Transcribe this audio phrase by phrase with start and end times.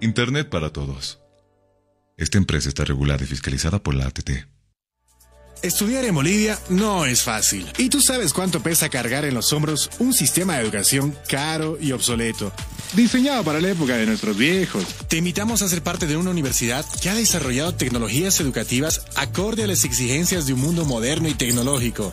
[0.00, 1.18] Internet para todos.
[2.16, 4.30] Esta empresa está regulada y fiscalizada por la ATT.
[5.60, 7.66] Estudiar en Bolivia no es fácil.
[7.78, 11.90] Y tú sabes cuánto pesa cargar en los hombros un sistema de educación caro y
[11.90, 12.52] obsoleto.
[12.94, 14.84] Diseñado para la época de nuestros viejos.
[15.08, 19.66] Te invitamos a ser parte de una universidad que ha desarrollado tecnologías educativas acorde a
[19.66, 22.12] las exigencias de un mundo moderno y tecnológico.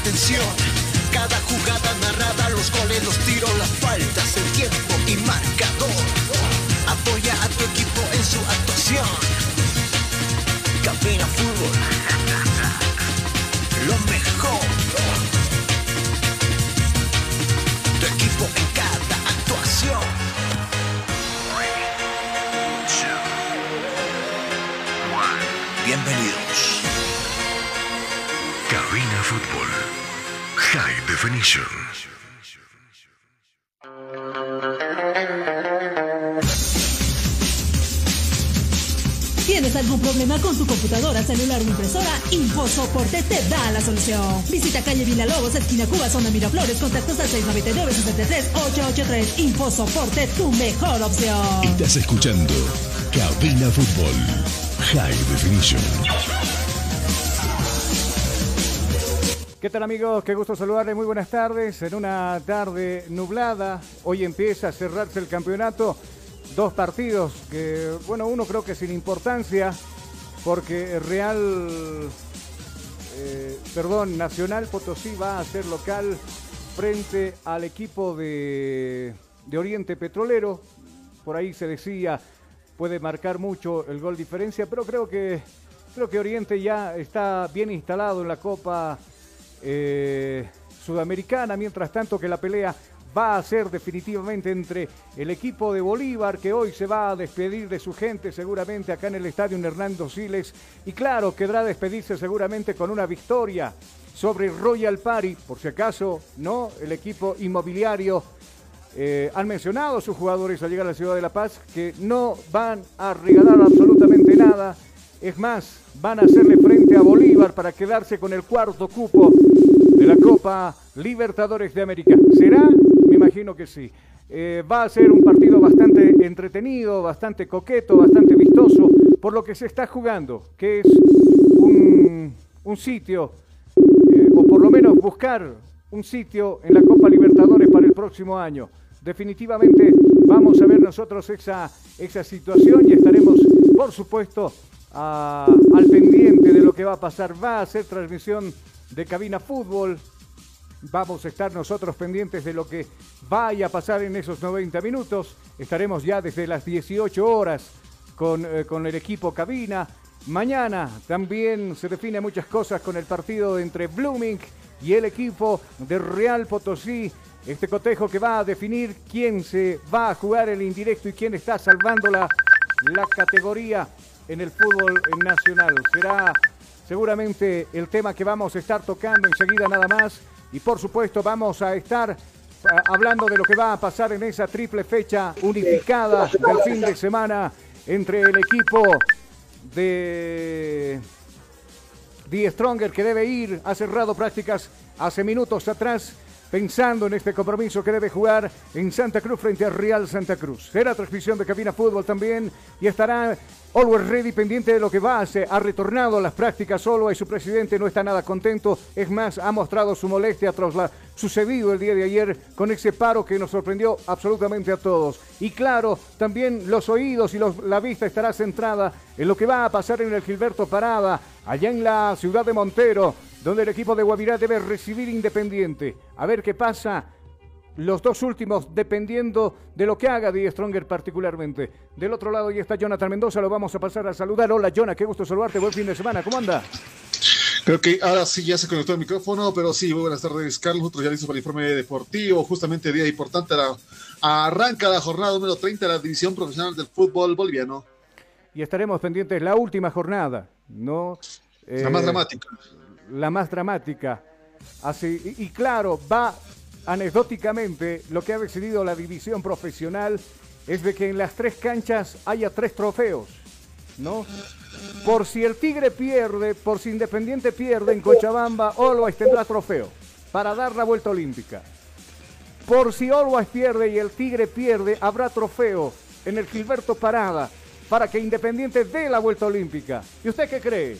[0.00, 0.46] Atención.
[1.12, 5.90] Cada jugada narrada, los goles, los tiros, las faltas, el tiempo y marcador.
[6.86, 9.06] Apoya a tu equipo en su actuación.
[10.84, 11.76] Cabina Fútbol.
[13.88, 14.60] Lo mejor.
[18.00, 20.29] Tu equipo en cada actuación.
[31.22, 31.66] Definition.
[39.44, 42.08] ¿Tienes algún problema con tu computadora, celular o impresora?
[42.30, 44.42] InfoSoporte te da la solución.
[44.50, 49.40] Visita calle Villalobos, esquina Cuba, zona Miraflores, contactos al 699-63-883.
[49.40, 51.64] InfoSoporte, tu mejor opción.
[51.64, 52.54] Estás escuchando
[53.12, 54.14] Cabina Fútbol
[54.94, 55.82] High Definition.
[59.60, 60.24] ¿Qué tal amigos?
[60.24, 60.96] Qué gusto saludarles.
[60.96, 61.82] Muy buenas tardes.
[61.82, 65.98] En una tarde nublada, hoy empieza a cerrarse el campeonato.
[66.56, 69.74] Dos partidos que, bueno, uno creo que sin importancia,
[70.46, 71.68] porque Real,
[73.18, 76.16] eh, perdón, Nacional Potosí va a ser local
[76.74, 79.12] frente al equipo de,
[79.44, 80.62] de Oriente Petrolero.
[81.22, 82.18] Por ahí se decía,
[82.78, 85.42] puede marcar mucho el gol diferencia, pero creo que,
[85.94, 88.98] creo que Oriente ya está bien instalado en la Copa
[89.62, 90.48] eh,
[90.84, 92.74] Sudamericana, mientras tanto que la pelea
[93.16, 97.68] va a ser definitivamente entre el equipo de Bolívar, que hoy se va a despedir
[97.68, 100.54] de su gente seguramente acá en el estadio Hernando Siles,
[100.86, 103.72] y claro, quedará despedirse seguramente con una victoria
[104.14, 106.70] sobre Royal Party, por si acaso, ¿no?
[106.80, 108.22] El equipo inmobiliario.
[108.96, 112.36] eh, han mencionado sus jugadores al llegar a la ciudad de La Paz que no
[112.50, 114.76] van a regalar absolutamente nada.
[115.20, 119.30] Es más, van a hacerle frente a Bolívar para quedarse con el cuarto cupo
[120.00, 122.16] de la Copa Libertadores de América.
[122.32, 122.66] ¿Será?
[123.06, 123.90] Me imagino que sí.
[124.30, 128.88] Eh, va a ser un partido bastante entretenido, bastante coqueto, bastante vistoso,
[129.20, 130.86] por lo que se está jugando, que es
[131.58, 132.32] un,
[132.64, 133.32] un sitio,
[133.76, 135.52] eh, o por lo menos buscar
[135.90, 138.70] un sitio en la Copa Libertadores para el próximo año.
[139.02, 139.92] Definitivamente
[140.26, 143.38] vamos a ver nosotros esa, esa situación y estaremos,
[143.76, 144.50] por supuesto,
[144.92, 147.34] a- al pendiente de lo que va a pasar.
[147.42, 148.50] Va a ser transmisión
[148.90, 149.98] de cabina fútbol.
[150.82, 152.86] Vamos a estar nosotros pendientes de lo que
[153.28, 155.36] vaya a pasar en esos 90 minutos.
[155.58, 157.70] Estaremos ya desde las 18 horas
[158.16, 159.86] con, eh, con el equipo cabina.
[160.26, 164.38] Mañana también se define muchas cosas con el partido entre Blooming
[164.82, 167.10] y el equipo de Real Potosí.
[167.46, 171.34] Este cotejo que va a definir quién se va a jugar el indirecto y quién
[171.34, 172.28] está salvando la,
[172.84, 173.88] la categoría
[174.28, 175.74] en el fútbol nacional.
[175.92, 176.32] Será
[176.90, 180.18] seguramente el tema que vamos a estar tocando enseguida nada más.
[180.50, 184.24] Y por supuesto vamos a estar ah, hablando de lo que va a pasar en
[184.24, 187.52] esa triple fecha unificada del fin de semana
[187.86, 188.82] entre el equipo
[189.72, 190.98] de
[192.28, 196.14] Die Stronger que debe ir, ha cerrado prácticas hace minutos atrás
[196.50, 200.70] pensando en este compromiso que debe jugar en Santa Cruz frente a Real Santa Cruz.
[200.70, 202.50] Será transmisión de Cabina Fútbol también
[202.80, 203.36] y estará
[203.72, 205.46] Always Ready pendiente de lo que va a hacer.
[205.48, 208.78] Ha retornado a las prácticas solo y su presidente no está nada contento.
[208.96, 212.92] Es más, ha mostrado su molestia tras lo sucedido el día de ayer con ese
[212.92, 215.20] paro que nos sorprendió absolutamente a todos.
[215.38, 219.70] Y claro, también los oídos y la vista estará centrada en lo que va a
[219.70, 224.02] pasar en el Gilberto Parada, allá en la ciudad de Montero donde el equipo de
[224.02, 225.96] Guavirá debe recibir Independiente.
[226.16, 227.06] A ver qué pasa.
[227.76, 231.70] Los dos últimos, dependiendo de lo que haga Die Stronger particularmente.
[231.96, 234.52] Del otro lado ya está Jonathan Mendoza, lo vamos a pasar a saludar.
[234.52, 236.62] Hola Jonah, qué gusto saludarte, buen fin de semana, ¿cómo anda?
[237.64, 240.82] Creo que ahora sí ya se conectó el micrófono, pero sí, buenas tardes, Carlos.
[240.82, 242.42] Nosotros ya listos para el informe deportivo.
[242.42, 243.76] Justamente día importante, la,
[244.20, 247.84] arranca la jornada número 30 de la División Profesional del Fútbol Boliviano.
[248.54, 251.18] Y estaremos pendientes la última jornada, ¿no?
[251.66, 252.48] la más eh, dramática
[253.10, 254.22] la más dramática.
[254.82, 256.34] Así, y, claro, va
[256.86, 260.20] anecdóticamente lo que ha decidido la división profesional
[260.66, 263.28] es de que en las tres canchas haya tres trofeos,
[263.98, 264.26] ¿no?
[265.04, 269.88] Por si el Tigre pierde, por si Independiente pierde en Cochabamba, Always tendrá trofeo
[270.30, 271.62] para dar la vuelta olímpica.
[272.66, 275.92] Por si Always pierde y el Tigre pierde, habrá trofeo
[276.24, 277.50] en el Gilberto Parada
[277.88, 280.02] para que Independiente dé la vuelta olímpica.
[280.22, 280.98] ¿Y usted qué cree?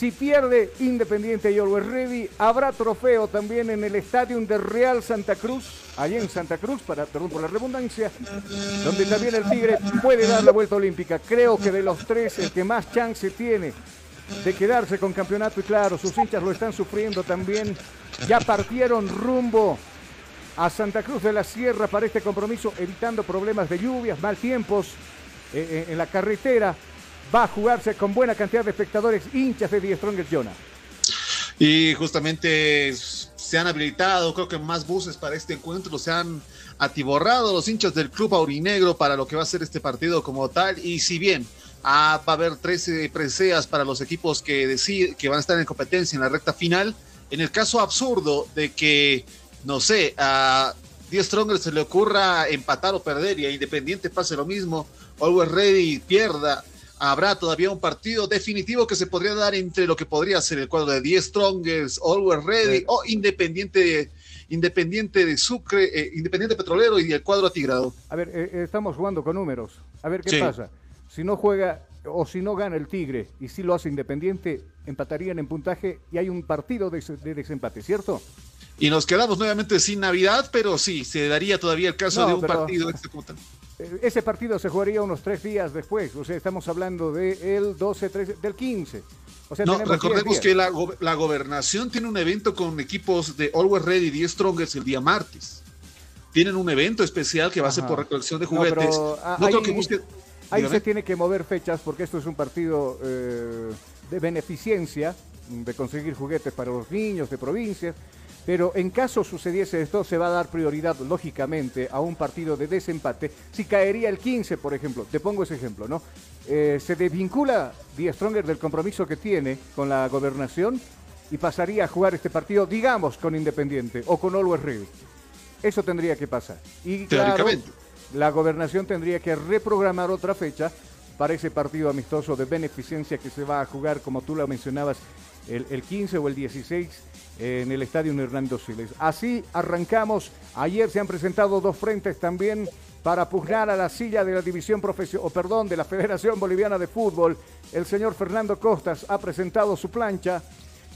[0.00, 5.36] Si pierde Independiente y Always Ready, habrá trofeo también en el estadio de Real Santa
[5.36, 8.10] Cruz, allí en Santa Cruz, para, perdón por la redundancia,
[8.82, 11.18] donde también el Tigre puede dar la vuelta olímpica.
[11.18, 13.74] Creo que de los tres, el que más chance tiene
[14.42, 17.76] de quedarse con campeonato, y claro, sus hinchas lo están sufriendo también,
[18.26, 19.78] ya partieron rumbo
[20.56, 24.94] a Santa Cruz de la Sierra para este compromiso, evitando problemas de lluvias, mal tiempos
[25.52, 26.74] eh, eh, en la carretera
[27.34, 30.52] va a jugarse con buena cantidad de espectadores hinchas de The Strongest Jonah.
[31.58, 36.40] Y justamente se han habilitado, creo que más buses para este encuentro, se han
[36.78, 40.48] atiborrado los hinchas del Club Aurinegro para lo que va a ser este partido como
[40.48, 40.78] tal.
[40.78, 41.46] Y si bien
[41.82, 44.76] ah, va a haber 13 preseas para los equipos que,
[45.18, 46.94] que van a estar en competencia en la recta final,
[47.30, 49.24] en el caso absurdo de que,
[49.64, 50.74] no sé, a
[51.10, 54.86] The Strongest se le ocurra empatar o perder y a Independiente pase lo mismo,
[55.20, 56.64] Always Ready pierda
[57.00, 60.68] habrá todavía un partido definitivo que se podría dar entre lo que podría ser el
[60.68, 64.10] cuadro de 10 Strongers, Always Ready o Independiente,
[64.50, 67.94] Independiente de Sucre, eh, Independiente Petrolero y el cuadro atigrado.
[68.10, 69.80] A ver, eh, eh, estamos jugando con números.
[70.02, 70.68] A ver qué pasa.
[71.08, 75.38] Si no juega o si no gana el Tigre y si lo hace Independiente, empatarían
[75.38, 77.00] en puntaje y hay un partido de,
[77.34, 78.20] desempate, ¿cierto?
[78.78, 82.40] Y nos quedamos nuevamente sin Navidad, pero sí, se daría todavía el caso de un
[82.42, 82.90] partido.
[84.02, 88.36] Ese partido se jugaría unos tres días después, o sea, estamos hablando del 12, 13,
[88.40, 89.02] del 15.
[89.48, 90.68] O sea, no, recordemos que la,
[91.14, 95.62] gobernación tiene un evento con equipos de Always Ready y Strongest el día martes.
[96.32, 98.96] Tienen un evento especial que va a ser por recolección de juguetes.
[98.96, 100.00] No, ahí, creo que busque...
[100.50, 103.72] Ahí se tiene que mover fechas porque esto es un partido eh,
[104.10, 105.16] de beneficencia,
[105.48, 107.96] de conseguir juguetes para los niños de provincias.
[108.46, 112.66] Pero en caso sucediese esto, se va a dar prioridad, lógicamente, a un partido de
[112.66, 113.30] desempate.
[113.52, 116.02] Si caería el 15, por ejemplo, te pongo ese ejemplo, ¿no?
[116.48, 120.80] Eh, se desvincula Die Stronger del compromiso que tiene con la gobernación
[121.30, 124.88] y pasaría a jugar este partido, digamos, con Independiente o con Always Ready.
[125.62, 126.58] Eso tendría que pasar.
[126.84, 127.44] Y claro,
[128.14, 130.72] la gobernación tendría que reprogramar otra fecha
[131.18, 134.96] para ese partido amistoso de beneficencia que se va a jugar, como tú lo mencionabas,
[135.48, 136.88] el, el 15 o el 16
[137.40, 138.90] en el estadio Hernando Siles.
[138.98, 140.30] Así arrancamos.
[140.54, 142.68] Ayer se han presentado dos frentes también
[143.02, 146.78] para pugnar a la silla de la división profesional, o perdón, de la Federación Boliviana
[146.78, 147.36] de Fútbol.
[147.72, 150.42] El señor Fernando Costas ha presentado su plancha.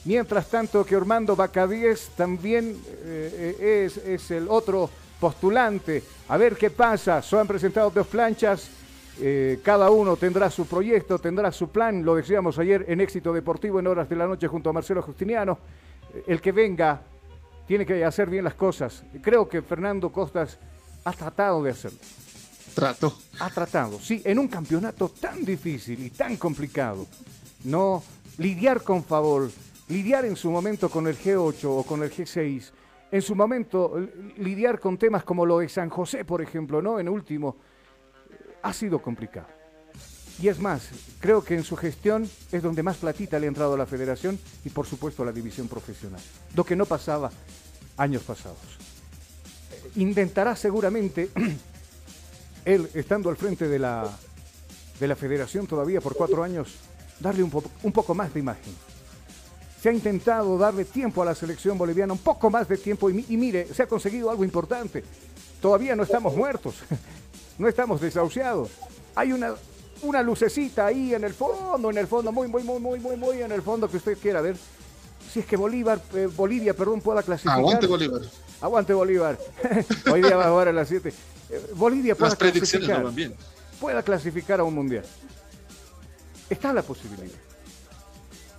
[0.04, 6.02] Mientras tanto que Ormando Bacadíez también eh, es, es, el otro postulante.
[6.28, 7.22] A ver qué pasa.
[7.22, 8.68] Se han presentado dos planchas.
[9.18, 12.04] Eh, cada uno tendrá su proyecto, tendrá su plan.
[12.04, 15.58] Lo decíamos ayer en Éxito Deportivo en horas de la noche junto a Marcelo Justiniano
[16.26, 17.02] el que venga
[17.66, 19.04] tiene que hacer bien las cosas.
[19.22, 20.58] Creo que Fernando Costas
[21.04, 21.98] ha tratado de hacerlo.
[22.74, 23.16] Trato.
[23.38, 27.06] Ha tratado, sí, en un campeonato tan difícil y tan complicado.
[27.64, 28.02] No
[28.38, 29.50] lidiar con favor,
[29.88, 32.72] lidiar en su momento con el G8 o con el G6,
[33.12, 33.96] en su momento
[34.38, 36.98] lidiar con temas como lo de San José, por ejemplo, ¿no?
[36.98, 37.56] En último,
[38.62, 39.46] ha sido complicado.
[40.42, 40.82] Y es más,
[41.20, 44.38] creo que en su gestión es donde más platita le ha entrado a la federación
[44.64, 46.20] y por supuesto a la división profesional,
[46.54, 47.30] lo que no pasaba
[47.96, 48.58] años pasados.
[49.96, 51.30] intentará seguramente,
[52.64, 54.10] él estando al frente de la,
[54.98, 56.74] de la federación todavía por cuatro años,
[57.20, 58.74] darle un, po- un poco más de imagen.
[59.80, 63.24] Se ha intentado darle tiempo a la selección boliviana, un poco más de tiempo, y,
[63.28, 65.04] y mire, se ha conseguido algo importante.
[65.60, 66.74] Todavía no estamos muertos,
[67.58, 68.70] no estamos desahuciados.
[69.14, 69.54] Hay una,
[70.02, 73.42] una lucecita ahí en el fondo, en el fondo, muy, muy, muy, muy, muy, muy
[73.42, 74.56] en el fondo que usted quiera ver.
[75.32, 77.58] Si es que Bolívar, eh, Bolivia, perdón, pueda clasificar.
[77.58, 78.20] Aguante Bolívar.
[78.60, 79.38] Aguante Bolívar.
[80.12, 81.12] Hoy día va a jugar a las 7.
[81.74, 83.34] Bolivia pueda Las predicciones clasificar, no van bien.
[83.80, 85.04] pueda clasificar a un mundial.
[86.48, 87.36] Está la posibilidad.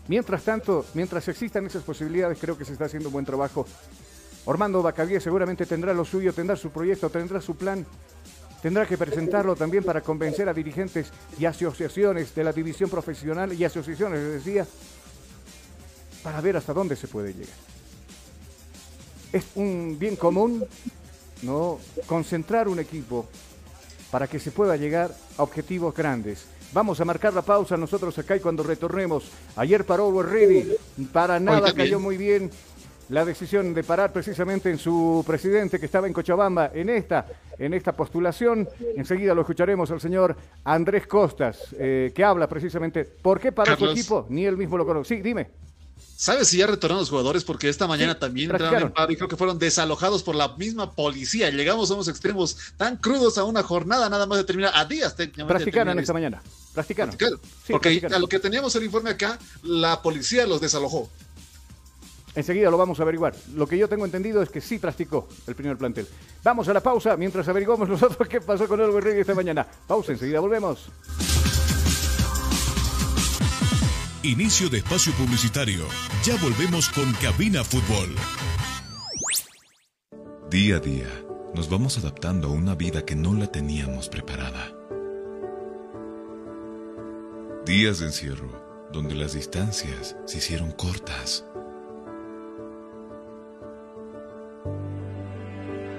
[0.08, 3.66] Mientras tanto, mientras existan esas posibilidades, creo que se está haciendo un buen trabajo.
[4.46, 7.86] Ormando Bacavía seguramente tendrá lo suyo, tendrá su proyecto, tendrá su plan.
[8.66, 13.64] Tendrá que presentarlo también para convencer a dirigentes y asociaciones de la división profesional y
[13.64, 14.66] asociaciones, les decía,
[16.24, 17.54] para ver hasta dónde se puede llegar.
[19.32, 20.66] Es un bien común,
[21.44, 21.78] ¿no?
[22.08, 23.28] Concentrar un equipo
[24.10, 26.46] para que se pueda llegar a objetivos grandes.
[26.74, 29.26] Vamos a marcar la pausa nosotros acá y cuando retornemos.
[29.58, 30.76] Ayer paró Ready,
[31.14, 32.50] para nada cayó muy bien
[33.10, 37.26] la decisión de parar precisamente en su presidente que estaba en Cochabamba en esta,
[37.58, 38.68] en esta postulación.
[38.96, 43.90] Enseguida lo escucharemos al señor Andrés Costas, eh, que habla precisamente por qué paró su
[43.90, 45.16] equipo, ni él mismo lo conoce.
[45.16, 45.50] Sí, dime.
[46.18, 47.44] ¿Sabes si ya retornaron los jugadores?
[47.44, 48.88] Porque esta mañana Sí, también entraron practicaron.
[48.88, 51.50] en paro y creo que fueron desalojados por la misma policía.
[51.50, 55.16] Llegamos a unos extremos tan crudos a una jornada nada más de terminar, a días
[55.16, 55.54] técnicamente.
[55.54, 56.42] Practicaron esta mañana.
[56.74, 57.14] Practicaron.
[57.14, 57.18] Sí,
[57.72, 58.16] porque practicaron.
[58.16, 61.10] a lo que teníamos el informe acá, la policía los desalojó.
[62.36, 63.34] Enseguida lo vamos a averiguar.
[63.56, 66.08] Lo que yo tengo entendido es que sí practicó el primer plantel.
[66.44, 69.66] Vamos a la pausa mientras averiguamos nosotros qué pasó con el Reggae esta mañana.
[69.88, 70.90] Pausa, enseguida volvemos.
[74.24, 75.86] Inicio de espacio publicitario.
[76.24, 78.16] Ya volvemos con Cabina Fútbol.
[80.50, 81.10] Día a día,
[81.54, 84.72] nos vamos adaptando a una vida que no la teníamos preparada.
[87.66, 91.46] Días de encierro, donde las distancias se hicieron cortas.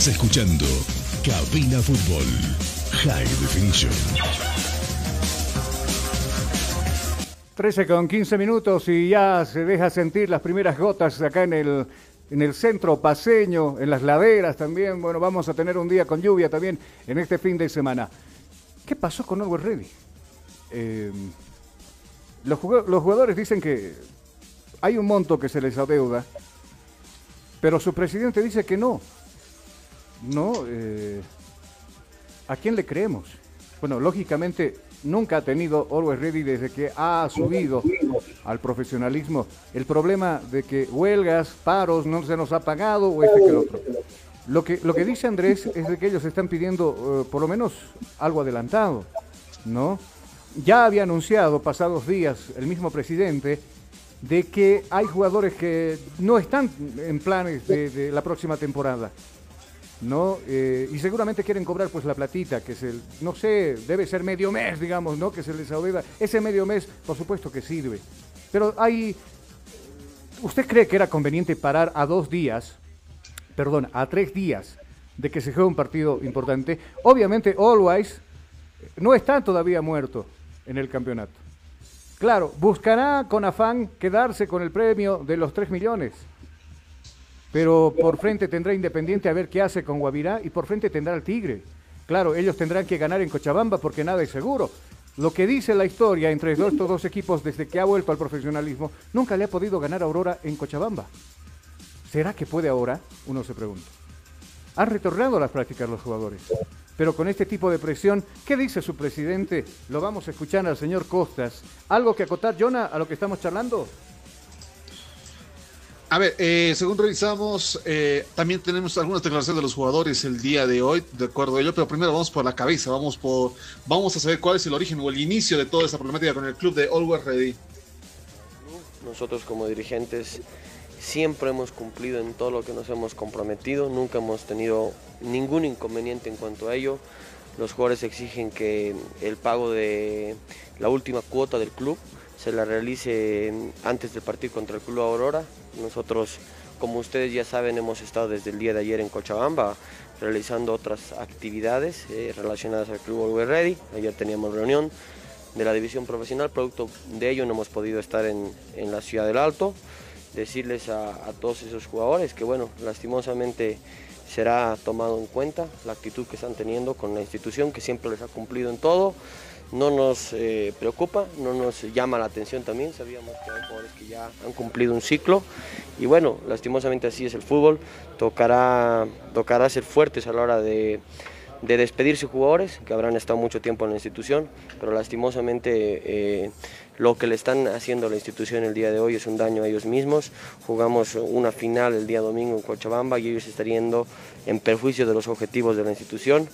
[0.00, 0.64] Estás escuchando
[1.24, 2.24] Cabina Fútbol
[3.02, 3.90] High Definition.
[7.54, 11.86] 13 con 15 minutos y ya se deja sentir las primeras gotas acá en el,
[12.30, 15.02] en el centro paseño, en las laderas también.
[15.02, 18.08] Bueno, vamos a tener un día con lluvia también en este fin de semana.
[18.90, 19.86] ¿qué pasó con Always Ready?
[22.42, 22.58] Los,
[22.88, 23.94] los jugadores dicen que
[24.80, 26.24] hay un monto que se les adeuda,
[27.60, 29.00] pero su presidente dice que no.
[30.22, 31.22] No, eh,
[32.48, 33.28] ¿a quién le creemos?
[33.80, 37.82] Bueno, lógicamente nunca ha tenido Always Ready desde que ha subido
[38.44, 39.46] al profesionalismo.
[39.74, 43.56] El problema de que huelgas, paros, no se nos ha pagado o este que el
[43.56, 43.80] otro.
[44.48, 47.48] Lo que, lo que dice Andrés es de que ellos están pidiendo eh, por lo
[47.48, 47.72] menos
[48.18, 49.04] algo adelantado,
[49.64, 49.98] ¿no?
[50.64, 53.60] Ya había anunciado pasados días el mismo presidente
[54.22, 59.10] de que hay jugadores que no están en planes de, la próxima temporada.
[60.00, 60.38] ¿No?
[60.46, 64.22] Eh, y seguramente quieren cobrar pues la platita, que es el, no sé, debe ser
[64.22, 65.30] medio mes, digamos, ¿no?
[65.30, 66.02] Que se les adeuda.
[66.18, 67.98] Ese medio mes, por supuesto que sirve.
[68.50, 69.14] Pero hay,
[70.42, 72.76] ¿usted cree que era conveniente parar a dos días,
[73.54, 74.78] perdón, a tres días
[75.16, 76.78] de que se juegue un partido importante?
[77.04, 78.20] Obviamente, Always
[78.96, 80.26] no está todavía muerto
[80.66, 81.32] en el campeonato.
[82.18, 86.12] Claro, buscará con afán quedarse con el premio de los 3 millones.
[87.52, 91.14] Pero por frente tendrá Independiente a ver qué hace con Guavirá y por frente tendrá
[91.14, 91.62] el Tigre.
[92.06, 94.70] Claro, ellos tendrán que ganar en Cochabamba porque nada es seguro.
[95.16, 98.90] Lo que dice la historia entre estos dos equipos desde que ha vuelto al profesionalismo,
[99.12, 101.06] nunca le ha podido ganar a Aurora en Cochabamba.
[102.10, 103.00] ¿Será que puede ahora?
[103.26, 103.86] Uno se pregunta.
[104.76, 106.40] Han retornado las prácticas los jugadores
[107.00, 109.64] pero con este tipo de presión, ¿qué dice su presidente?
[109.88, 111.62] Lo vamos a escuchar al señor Costas.
[111.88, 113.88] ¿Algo que acotar, Jonah, a lo que estamos charlando?
[116.12, 120.66] A ver, eh, según revisamos, eh, también tenemos algunas declaraciones de los jugadores el día
[120.66, 123.52] de hoy, de acuerdo a ello, pero primero vamos por la cabeza, vamos por,
[123.86, 126.44] vamos a saber cuál es el origen o el inicio de toda esta problemática con
[126.46, 127.54] el club de Always Ready.
[129.04, 130.40] Nosotros como dirigentes
[130.98, 136.28] siempre hemos cumplido en todo lo que nos hemos comprometido, nunca hemos tenido ningún inconveniente
[136.28, 136.98] en cuanto a ello.
[137.56, 140.34] Los jugadores exigen que el pago de
[140.80, 141.98] la última cuota del club
[142.42, 143.52] se la realice
[143.84, 145.44] antes del partido contra el Club Aurora.
[145.80, 146.38] Nosotros,
[146.78, 149.76] como ustedes ya saben, hemos estado desde el día de ayer en Cochabamba
[150.20, 153.76] realizando otras actividades eh, relacionadas al Club Always Ready.
[153.94, 154.90] Ayer teníamos reunión
[155.54, 159.26] de la división profesional, producto de ello no hemos podido estar en, en la ciudad
[159.26, 159.74] del Alto.
[160.34, 163.78] Decirles a, a todos esos jugadores que, bueno, lastimosamente
[164.28, 168.22] será tomado en cuenta la actitud que están teniendo con la institución que siempre les
[168.22, 169.12] ha cumplido en todo.
[169.72, 174.06] No nos eh, preocupa, no nos llama la atención también, sabíamos que hay jugadores que
[174.06, 175.42] ya han cumplido un ciclo.
[175.98, 177.78] Y bueno, lastimosamente así es el fútbol,
[178.18, 181.00] tocará, tocará ser fuertes a la hora de,
[181.62, 186.50] de despedirse jugadores que habrán estado mucho tiempo en la institución, pero lastimosamente eh,
[186.96, 189.62] lo que le están haciendo a la institución el día de hoy es un daño
[189.62, 190.32] a ellos mismos.
[190.66, 193.90] Jugamos una final el día domingo en Cochabamba y ellos estarían
[194.46, 196.48] en perjuicio de los objetivos de la institución,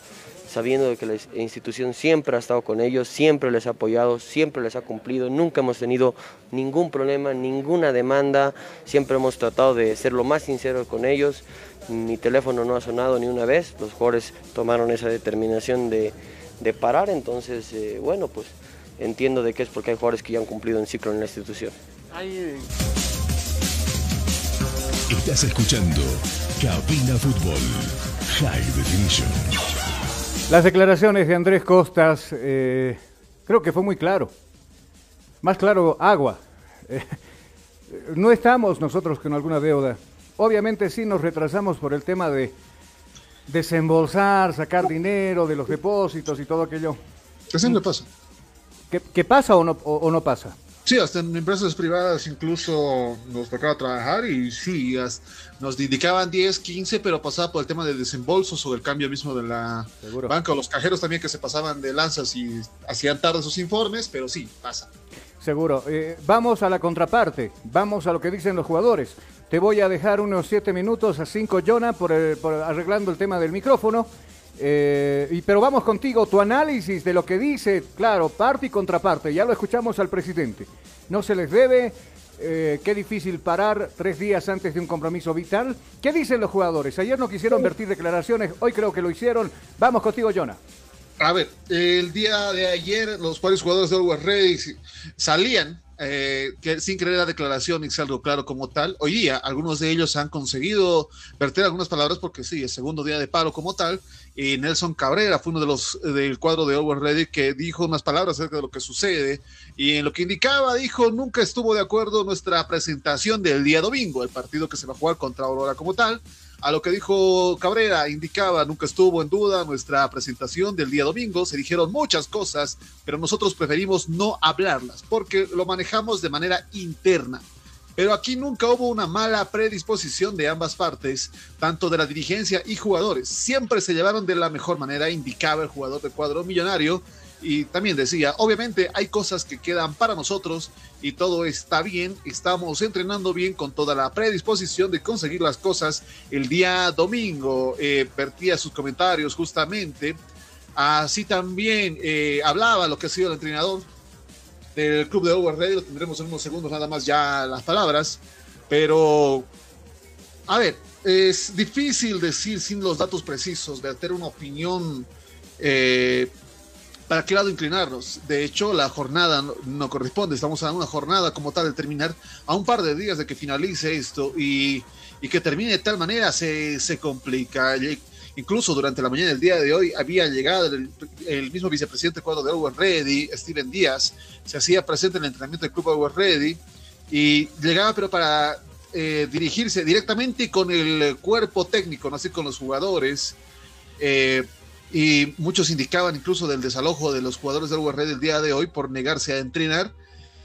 [0.57, 4.75] sabiendo que la institución siempre ha estado con ellos, siempre les ha apoyado, siempre les
[4.75, 6.15] ha cumplido, nunca hemos tenido
[6.51, 8.55] ningún problema, ninguna demanda,
[8.87, 11.45] siempre hemos tratado de ser lo más sinceros con ellos.
[11.89, 16.15] Mi teléfono no ha sonado ni una vez, los jugadores tomaron esa determinación de,
[16.81, 18.47] parar, entonces, eh, bueno, pues
[18.99, 21.27] entiendo de qué es porque hay jugadores que ya han cumplido un ciclo en la
[21.27, 21.71] institución.
[25.11, 26.01] Estás escuchando
[26.63, 27.61] Cabina Fútbol
[28.41, 29.96] High Definition.
[30.51, 32.97] Las declaraciones de Andrés Costas, eh,
[33.45, 34.31] creo que fue muy claro.
[35.43, 36.39] Más claro, agua.
[36.89, 37.03] Eh,
[38.15, 39.97] no estamos nosotros con alguna deuda.
[40.37, 42.55] Obviamente sí nos retrasamos por el tema de
[43.49, 46.97] desembolsar, sacar dinero de los depósitos y todo aquello.
[47.51, 48.05] ¿Qué siempre pasa?
[49.13, 50.57] ¿Qué, pasa o no, o, no pasa?
[50.87, 54.97] Sí, hasta en empresas privadas incluso nos tocaba trabajar y sí,
[55.59, 59.35] nos indicaban 10, 15, pero pasaba por el tema de desembolsos o el cambio mismo
[59.35, 59.85] de la
[60.29, 64.07] banca o los cajeros también que se pasaban de lanzas y hacían tarde sus informes,
[64.07, 64.89] pero sí, pasa.
[65.41, 65.83] Seguro.
[65.89, 69.17] Eh, vamos a la contraparte, vamos a lo que dicen los jugadores.
[69.51, 73.41] Te voy a dejar unos 7 minutos a 5, Jonah, por, por arreglando el tema
[73.41, 74.07] del micrófono.
[74.59, 79.33] Eh, y, pero vamos contigo, tu análisis de lo que dice, claro, parte y contraparte,
[79.33, 80.67] ya lo escuchamos al presidente.
[81.09, 81.93] No se les debe,
[82.39, 85.77] eh, qué difícil parar tres días antes de un compromiso vital.
[86.01, 86.99] ¿Qué dicen los jugadores?
[86.99, 89.51] Ayer no quisieron vertir declaraciones, hoy creo que lo hicieron.
[89.79, 90.57] Vamos contigo, Jonah.
[91.19, 94.59] A ver, el día de ayer los varios jugadores de Always Ready
[95.17, 98.97] salían eh, que sin creer la declaración y algo claro como tal.
[98.99, 103.19] Hoy día, algunos de ellos han conseguido verter algunas palabras porque sí, es segundo día
[103.19, 104.01] de paro como tal.
[104.35, 108.03] Y Nelson Cabrera fue uno de los del cuadro de Over Ready que dijo unas
[108.03, 109.41] palabras acerca de lo que sucede.
[109.77, 114.23] Y en lo que indicaba, dijo: Nunca estuvo de acuerdo nuestra presentación del día domingo,
[114.23, 116.21] el partido que se va a jugar contra Aurora como tal
[116.61, 121.45] a lo que dijo Cabrera, indicaba, nunca estuvo en duda nuestra presentación del día domingo,
[121.45, 127.43] se dijeron muchas cosas, pero nosotros preferimos no hablarlas porque lo manejamos de manera interna.
[127.95, 132.77] Pero aquí nunca hubo una mala predisposición de ambas partes, tanto de la dirigencia y
[132.77, 133.27] jugadores.
[133.27, 137.03] Siempre se llevaron de la mejor manera, indicaba el jugador de cuadro millonario,
[137.41, 140.71] y también decía, obviamente hay cosas que quedan para nosotros
[141.03, 146.03] y todo está bien, estamos entrenando bien con toda la predisposición de conseguir las cosas
[146.31, 147.77] el día domingo.
[147.79, 150.17] Eh, vertía sus comentarios justamente.
[150.75, 153.83] Así también eh, hablaba lo que ha sido el entrenador
[154.75, 158.19] del club de Overready, lo tendremos en unos segundos nada más ya las palabras,
[158.69, 159.43] pero
[160.47, 165.07] a ver, es difícil decir sin los datos precisos, verter una opinión
[165.59, 166.29] eh,
[167.09, 168.21] para qué lado inclinarnos.
[168.27, 172.15] De hecho, la jornada no, corresponde, estamos a una jornada como tal de terminar
[172.47, 174.83] a un par de días de que finalice esto y,
[175.21, 177.77] y que termine de tal manera se, se, complica.
[178.35, 180.67] Incluso durante la mañana del día de hoy había llegado
[181.27, 184.13] el, mismo vicepresidente cuadro de Over Ready, Steven Díaz,
[184.45, 186.57] se hacía presente en el entrenamiento del club Over Ready
[187.11, 188.59] y llegaba pero para
[188.93, 193.37] eh, dirigirse directamente con el cuerpo técnico, no así con los jugadores.
[193.99, 194.45] Eh,
[194.93, 198.67] y muchos indicaban incluso del desalojo de los jugadores del URR del día de hoy
[198.67, 199.93] por negarse a entrenar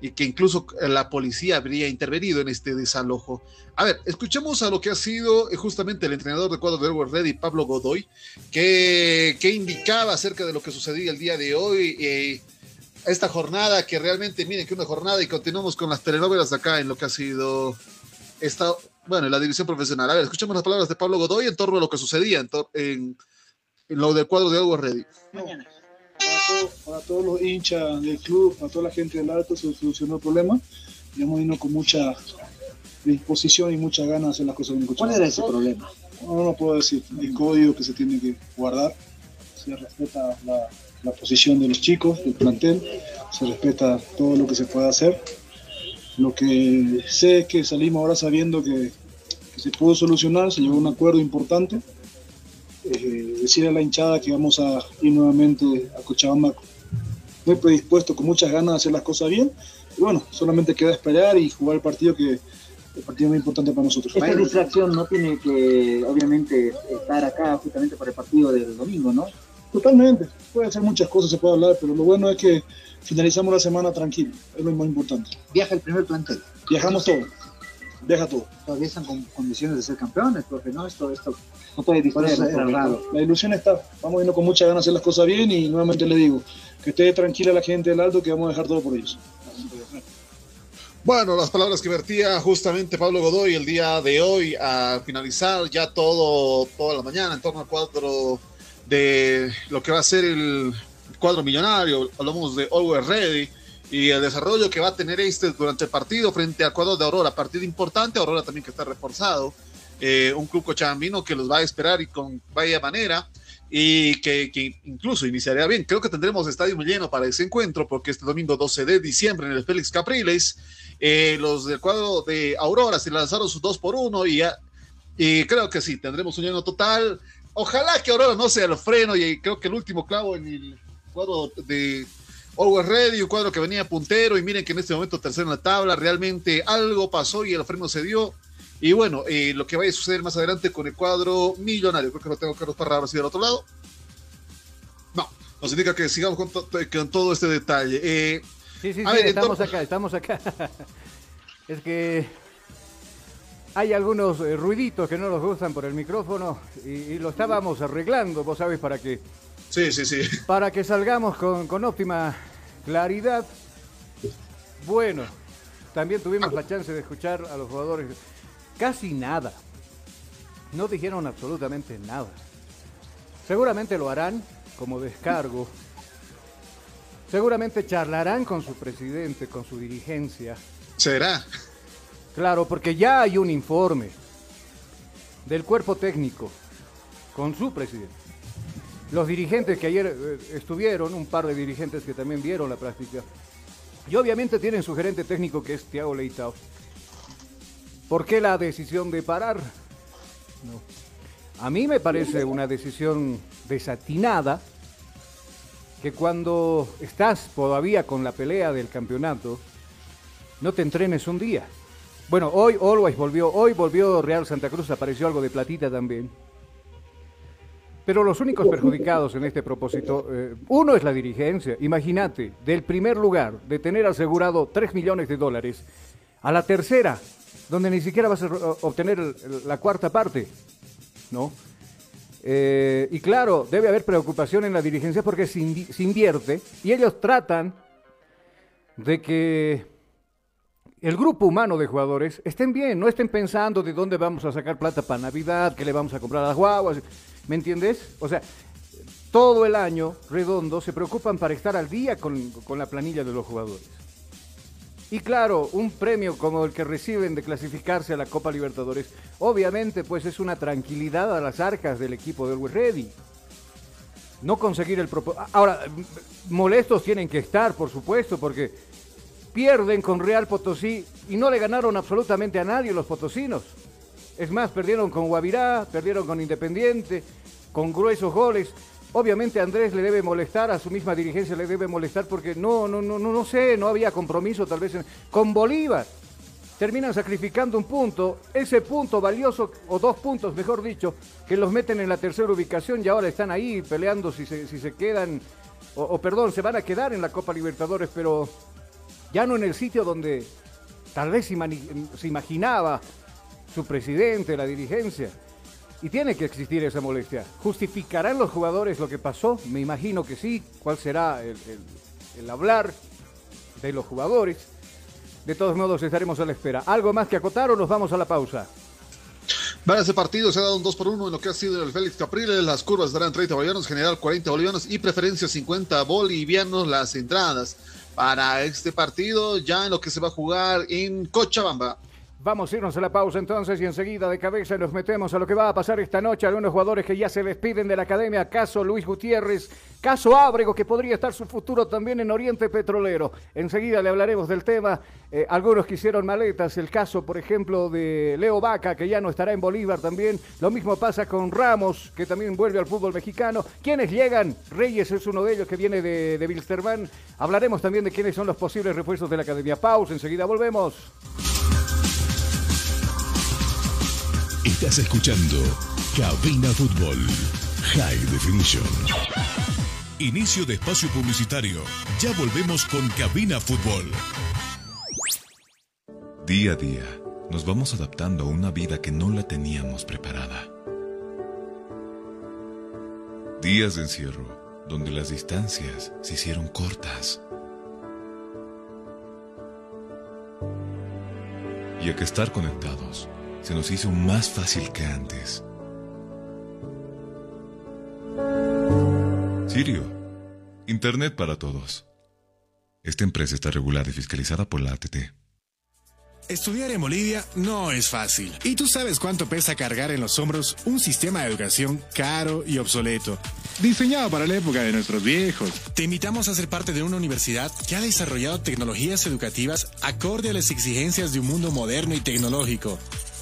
[0.01, 3.43] y que incluso la policía habría intervenido en este desalojo.
[3.75, 7.27] A ver, escuchemos a lo que ha sido justamente el entrenador de cuadro del URR
[7.27, 8.08] y Pablo Godoy,
[8.51, 11.95] que, que, indicaba acerca de lo que sucedía el día de hoy.
[11.99, 12.41] Eh,
[13.06, 16.88] esta jornada que realmente, miren que una jornada y continuamos con las telenovelas acá en
[16.88, 17.75] lo que ha sido
[18.39, 18.73] esta,
[19.08, 20.10] bueno, en la división profesional.
[20.10, 23.17] A ver, escuchemos las palabras de Pablo Godoy en torno a lo que sucedía en
[23.95, 25.06] lo del cuadro de Algo Ready.
[25.34, 25.65] Mañana.
[26.17, 29.73] Para, todo, para, todos los hinchas del club, para toda la gente del Alto, se
[29.73, 30.60] solucionó el problema.
[31.15, 32.15] Y hemos ido con mucha
[33.04, 35.89] disposición y muchas ganas de hacer las cosas bien ¿Cuál era ese problema?
[36.21, 37.04] No, no puedo decir.
[37.19, 38.95] El código que se tiene que guardar.
[39.56, 40.69] Se respeta la,
[41.04, 42.82] la posición de los chicos, del plantel.
[43.32, 45.21] Se respeta todo lo que se puede hacer.
[46.17, 48.91] Lo que sé es que salimos ahora sabiendo que,
[49.54, 51.82] que se pudo solucionar, se llegó a un acuerdo importante
[52.84, 56.54] eh, decir a la hinchada que vamos a ir nuevamente a Cochabamba
[57.46, 59.52] muy predispuesto, con muchas ganas de hacer las cosas bien.
[59.98, 62.39] Y bueno, solamente queda esperar y jugar el partido que
[62.96, 64.15] el partido más importante para nosotros.
[64.15, 69.28] Esta distracción no tiene que, obviamente, estar acá justamente para el partido del domingo, ¿no?
[69.72, 70.28] Totalmente.
[70.54, 72.63] Puede hacer muchas cosas, se puede hablar, pero lo bueno es que
[73.02, 74.32] finalizamos la semana tranquilo.
[74.58, 75.30] Es lo más importante.
[75.54, 76.41] Viaja el primer plantel.
[76.70, 77.22] Viajamos todo.
[78.08, 78.46] Todo.
[78.66, 81.34] Todavía están con condiciones de ser campeones, porque no, esto, esto
[81.78, 82.40] no puede distraer.
[82.40, 83.82] La ilusión está.
[84.02, 86.42] Vamos yendo con muchas ganas de hacer las cosas bien y nuevamente le digo
[86.84, 89.18] que esté tranquila la gente del Alto que vamos a dejar todo por ellos.
[91.04, 95.92] Bueno, las palabras que vertía justamente Pablo Godoy el día de hoy a finalizar ya
[95.92, 98.40] todo, toda la mañana en torno al cuadro
[98.86, 100.74] de lo que va a ser el
[101.18, 103.50] cuadro millonario, hablamos de Always Ready
[103.91, 107.04] y el desarrollo que va a tener este durante el partido frente al cuadro de
[107.04, 109.54] Aurora, partido importante, Aurora también que está reforzado,
[109.99, 113.27] eh, un club cochabambino que los va a esperar y con vaya manera
[113.69, 115.84] y que, incluso iniciaría bien.
[115.84, 119.47] Creo que tendremos estadio muy lleno para ese encuentro porque este domingo 12 de diciembre
[119.47, 120.58] en el Félix Capriles,
[120.99, 124.41] eh, los del cuadro de Aurora se lanzaron sus 2 por 1 y,
[125.17, 127.19] y creo que sí, tendremos un lleno total.
[127.54, 130.80] Ojalá que Aurora no sea el freno y creo que el último clavo en el
[131.13, 132.06] cuadro de
[132.58, 135.52] Always Ready, un cuadro que venía puntero y miren que en este momento tercero en
[135.52, 138.34] la tabla, realmente algo pasó y el freno se dio.
[138.82, 142.22] Y bueno, eh, lo que vaya a suceder más adelante con el cuadro millonario, creo
[142.22, 143.64] que lo tengo Carlos Parra así del otro lado.
[145.14, 145.30] No,
[145.62, 148.00] nos indica que sigamos con, to con todo este detalle.
[148.04, 148.42] Eh,
[148.82, 150.40] sí, sí, sí, ver, estamos acá, estamos acá.
[151.68, 152.28] es que
[153.76, 157.82] hay algunos eh, ruiditos que no nos gustan por el micrófono y, y, lo estábamos
[157.82, 159.20] arreglando, vos sabés, para que...
[159.71, 160.21] Sí, sí, sí.
[160.45, 162.36] Para que salgamos con, con óptima
[162.86, 163.45] claridad.
[164.86, 165.23] Bueno,
[165.93, 168.07] también tuvimos la chance de escuchar a los jugadores
[168.77, 169.53] casi nada.
[170.73, 172.29] No dijeron absolutamente nada.
[173.47, 174.43] Seguramente lo harán
[174.77, 175.67] como descargo.
[177.29, 180.55] Seguramente charlarán con su presidente, con su dirigencia.
[180.97, 181.45] ¿Será?
[182.36, 184.10] Claro, porque ya hay un informe
[185.45, 186.51] del cuerpo técnico
[187.36, 188.20] con su presidente.
[189.12, 193.21] Los dirigentes que ayer eh, estuvieron, un par de dirigentes que también vieron la práctica,
[194.10, 196.54] y obviamente tienen su gerente técnico que es Tiago Leitao.
[198.08, 199.58] ¿Por qué la decisión de parar?
[199.58, 200.82] No.
[201.63, 204.62] A mí me parece una decisión desatinada
[206.02, 209.60] que cuando estás todavía con la pelea del campeonato,
[210.62, 211.67] no te entrenes un día.
[212.30, 216.30] Bueno, hoy Always volvió, hoy volvió Real Santa Cruz, apareció algo de platita también.
[218.12, 221.78] Pero los únicos perjudicados en este propósito, eh, uno es la dirigencia.
[221.80, 225.86] Imagínate, del primer lugar, de tener asegurado 3 millones de dólares,
[226.41, 227.17] a la tercera,
[227.69, 228.47] donde ni siquiera vas a
[228.82, 229.17] obtener
[229.65, 230.45] la cuarta parte,
[231.32, 231.54] ¿no?
[232.43, 235.62] Eh, y claro, debe haber preocupación en la dirigencia porque se
[236.04, 237.74] invierte y ellos tratan
[238.97, 239.86] de que
[241.00, 244.78] el grupo humano de jugadores estén bien, no estén pensando de dónde vamos a sacar
[244.78, 247.02] plata para Navidad, que le vamos a comprar a las guaguas.
[247.52, 248.00] ¿Me entiendes?
[248.22, 248.42] O sea,
[249.30, 253.34] todo el año redondo se preocupan para estar al día con, con la planilla de
[253.34, 253.90] los jugadores.
[255.10, 259.08] Y claro, un premio como el que reciben de clasificarse a la Copa Libertadores,
[259.40, 263.12] obviamente pues es una tranquilidad a las arcas del equipo del Always Ready.
[264.44, 265.46] No conseguir el propósito.
[265.52, 265.82] Ahora,
[266.50, 268.72] molestos tienen que estar, por supuesto, porque
[269.52, 273.64] pierden con Real Potosí y no le ganaron absolutamente a nadie los potosinos.
[274.38, 277.24] Es más, perdieron con Guavirá, perdieron con Independiente,
[277.71, 278.73] con gruesos goles.
[279.13, 283.01] Obviamente Andrés le debe molestar, a su misma dirigencia le debe molestar porque no, no,
[283.01, 284.93] no, no, no sé, no había compromiso tal vez
[285.29, 286.05] con Bolívar.
[286.79, 291.13] Terminan sacrificando un punto, ese punto valioso, o dos puntos mejor dicho,
[291.47, 294.79] que los meten en la tercera ubicación y ahora están ahí peleando si se, si
[294.79, 295.39] se quedan,
[295.95, 298.49] o perdón, se van a quedar en la Copa Libertadores, pero
[299.34, 300.43] ya no en el sitio donde
[301.13, 302.99] tal vez se imaginaba
[303.73, 305.29] su presidente, la dirigencia.
[306.02, 307.46] Y tiene que existir esa molestia.
[307.62, 309.60] ¿Justificarán los jugadores lo que pasó?
[309.66, 310.64] Me imagino que sí.
[310.80, 312.92] ¿Cuál será el, hablar
[313.82, 314.58] de los jugadores?
[315.46, 316.84] De todos modos, estaremos a la espera.
[316.86, 318.68] ¿Algo más que acotar o nos vamos a la pausa?
[319.86, 321.84] Para ese partido se ha dado un 2 por 1 en lo que ha sido
[321.84, 322.64] el Félix Capriles.
[322.64, 327.78] Las curvas darán 30 bolivianos, general 40 bolivianos y preferencia 50 bolivianos las entradas
[328.16, 331.98] para este partido, ya en lo que se va a jugar en Cochabamba.
[332.43, 335.45] Vamos a irnos a la pausa entonces y enseguida de cabeza nos metemos a lo
[335.45, 336.47] que va a pasar esta noche.
[336.47, 339.69] Algunos jugadores que ya se despiden de la academia, caso Luis Gutiérrez,
[340.01, 343.32] caso Ábrego, que podría estar su futuro también en Oriente Petrolero.
[343.54, 344.99] Enseguida le hablaremos del tema.
[345.32, 349.30] Eh, algunos que hicieron maletas, el caso, por ejemplo, de Leo Vaca, que ya no
[349.30, 350.39] estará en Bolívar también.
[350.62, 353.63] Lo mismo pasa con Ramos, que también vuelve al fútbol mexicano.
[353.84, 354.56] ¿Quiénes llegan?
[354.71, 357.08] Reyes es uno de ellos que viene de, de Wilstermann.
[357.38, 359.75] Hablaremos también de quiénes son los posibles refuerzos de la academia.
[359.75, 361.12] Pausa, enseguida volvemos.
[364.63, 365.58] Estás escuchando
[366.15, 367.17] Cabina Fútbol
[367.95, 368.84] High Definition.
[370.19, 371.82] Inicio de espacio publicitario.
[372.19, 374.12] Ya volvemos con Cabina Fútbol.
[376.45, 377.04] Día a día
[377.50, 380.67] nos vamos adaptando a una vida que no la teníamos preparada.
[383.63, 387.41] Días de encierro donde las distancias se hicieron cortas.
[392.00, 393.28] Y a que estar conectados
[393.62, 395.63] se nos hizo más fácil que antes.
[399.67, 400.04] Sirio,
[400.88, 402.06] Internet para todos.
[403.04, 405.17] Esta empresa está regulada y fiscalizada por la ATT.
[406.50, 408.52] Estudiar en Bolivia no es fácil.
[408.63, 412.78] Y tú sabes cuánto pesa cargar en los hombros un sistema de educación caro y
[412.78, 413.38] obsoleto,
[413.80, 415.71] diseñado para la época de nuestros viejos.
[415.95, 420.54] Te invitamos a ser parte de una universidad que ha desarrollado tecnologías educativas acorde a
[420.54, 423.00] las exigencias de un mundo moderno y tecnológico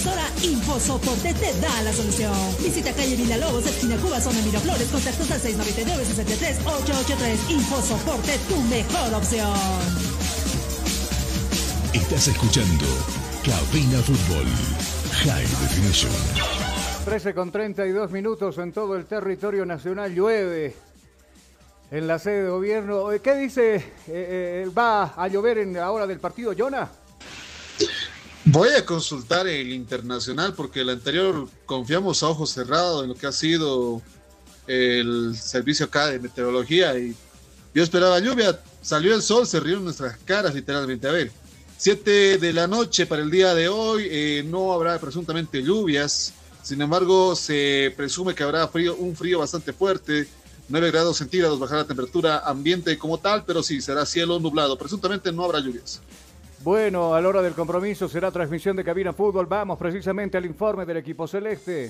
[0.00, 0.24] Impresora?
[0.42, 2.32] InfoSoporte te da la solución.
[2.62, 7.50] Visita calle Villalobos, esquina Cuba, zona Miraflores, contactos al 699-63-883.
[7.50, 9.52] InfoSoporte, tu mejor opción.
[11.92, 12.84] Estás escuchando
[13.44, 14.46] Cabina Fútbol.
[15.24, 16.12] High Definition.
[17.04, 20.74] 13 con 32 minutos en todo el territorio nacional llueve.
[21.90, 23.74] En la sede de gobierno, Eh, ¿qué dice?
[23.74, 26.88] Eh, eh, ¿Va a llover en la hora del partido, Jonah?
[28.52, 33.28] Voy a consultar el internacional porque el anterior confiamos a ojos cerrados en lo que
[33.28, 34.02] ha sido
[34.66, 37.14] el servicio acá de meteorología y
[37.72, 41.06] yo esperaba lluvia, salió el sol, se rieron nuestras caras literalmente.
[41.06, 41.30] A ver,
[41.76, 46.82] 7 de la noche para el día de hoy, eh, no habrá presuntamente lluvias, sin
[46.82, 50.26] embargo se presume que habrá frío, un frío bastante fuerte,
[50.68, 55.30] 9 grados centígrados bajará la temperatura ambiente como tal, pero sí, será cielo nublado, presuntamente
[55.30, 56.00] no habrá lluvias.
[56.62, 59.46] Bueno, a la hora del compromiso será transmisión de Cabina Fútbol.
[59.46, 61.88] Vamos precisamente al informe del equipo celeste.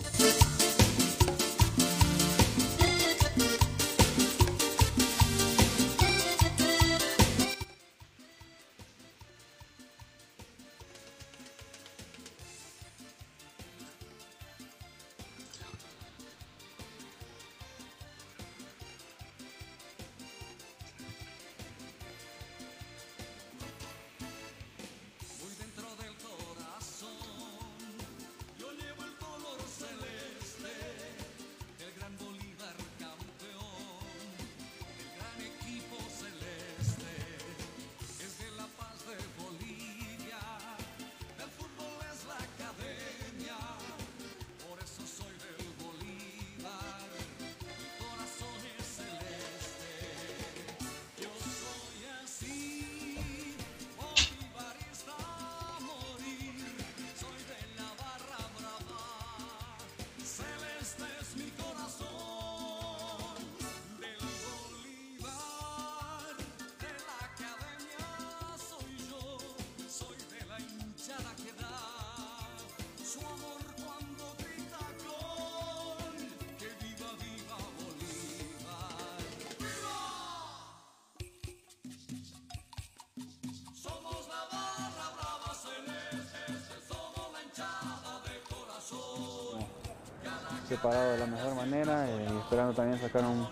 [90.70, 93.48] Preparado de la mejor manera eh, y esperando también sacar un,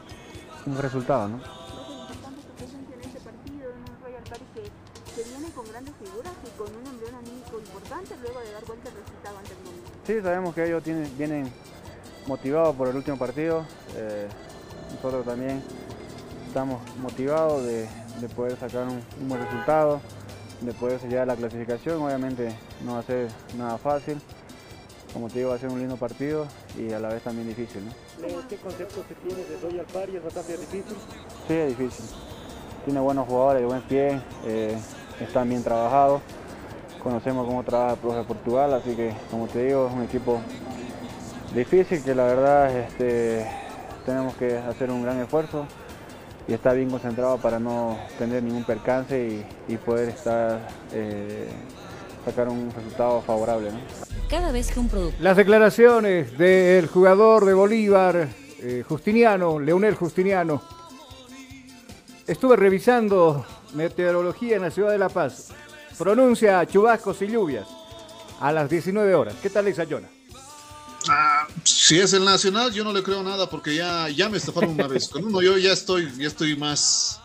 [0.66, 1.38] un resultado, ¿no?
[10.06, 11.52] Sí, sabemos que ellos tienen, vienen
[12.28, 13.66] motivados por el último partido.
[13.96, 14.28] Eh,
[14.92, 15.60] nosotros también
[16.46, 17.88] estamos motivados de,
[18.20, 20.00] de poder sacar un, buen resultado,
[20.60, 22.00] de poder sellar la clasificación.
[22.00, 24.22] Obviamente no va a ser nada fácil.
[25.18, 26.46] Como te digo, va a ser un lindo partido
[26.78, 27.84] y a la vez también difícil.
[27.84, 27.90] ¿no?
[28.48, 30.16] ¿Qué concepto se tiene de Party?
[30.16, 30.96] ¿Es bastante difícil?
[31.48, 32.04] Sí, es difícil.
[32.84, 34.20] Tiene buenos jugadores buen pie.
[34.46, 34.78] Eh,
[35.20, 36.22] están bien trabajados.
[37.02, 40.40] Conocemos cómo trabaja el profe Portugal, así que como te digo, es un equipo
[41.52, 43.44] difícil que la verdad este,
[44.06, 45.66] tenemos que hacer un gran esfuerzo
[46.46, 50.60] y estar bien concentrado para no tener ningún percance y, y poder estar
[50.92, 51.48] eh,
[52.24, 53.72] sacar un resultado favorable.
[53.72, 54.07] ¿no?
[54.28, 55.16] Cada vez que un producto.
[55.22, 60.62] Las declaraciones del jugador de Bolívar, eh, Justiniano, Leonel Justiniano.
[62.26, 65.48] Estuve revisando meteorología en la ciudad de La Paz.
[65.96, 67.66] Pronuncia chubascos y lluvias
[68.40, 69.34] a las 19 horas.
[69.40, 70.08] ¿Qué tal esa Yona?
[71.08, 74.70] Ah, si es el Nacional, yo no le creo nada porque ya, ya me estafaron
[74.70, 75.08] una vez.
[75.08, 77.18] Con uno yo ya estoy, ya estoy más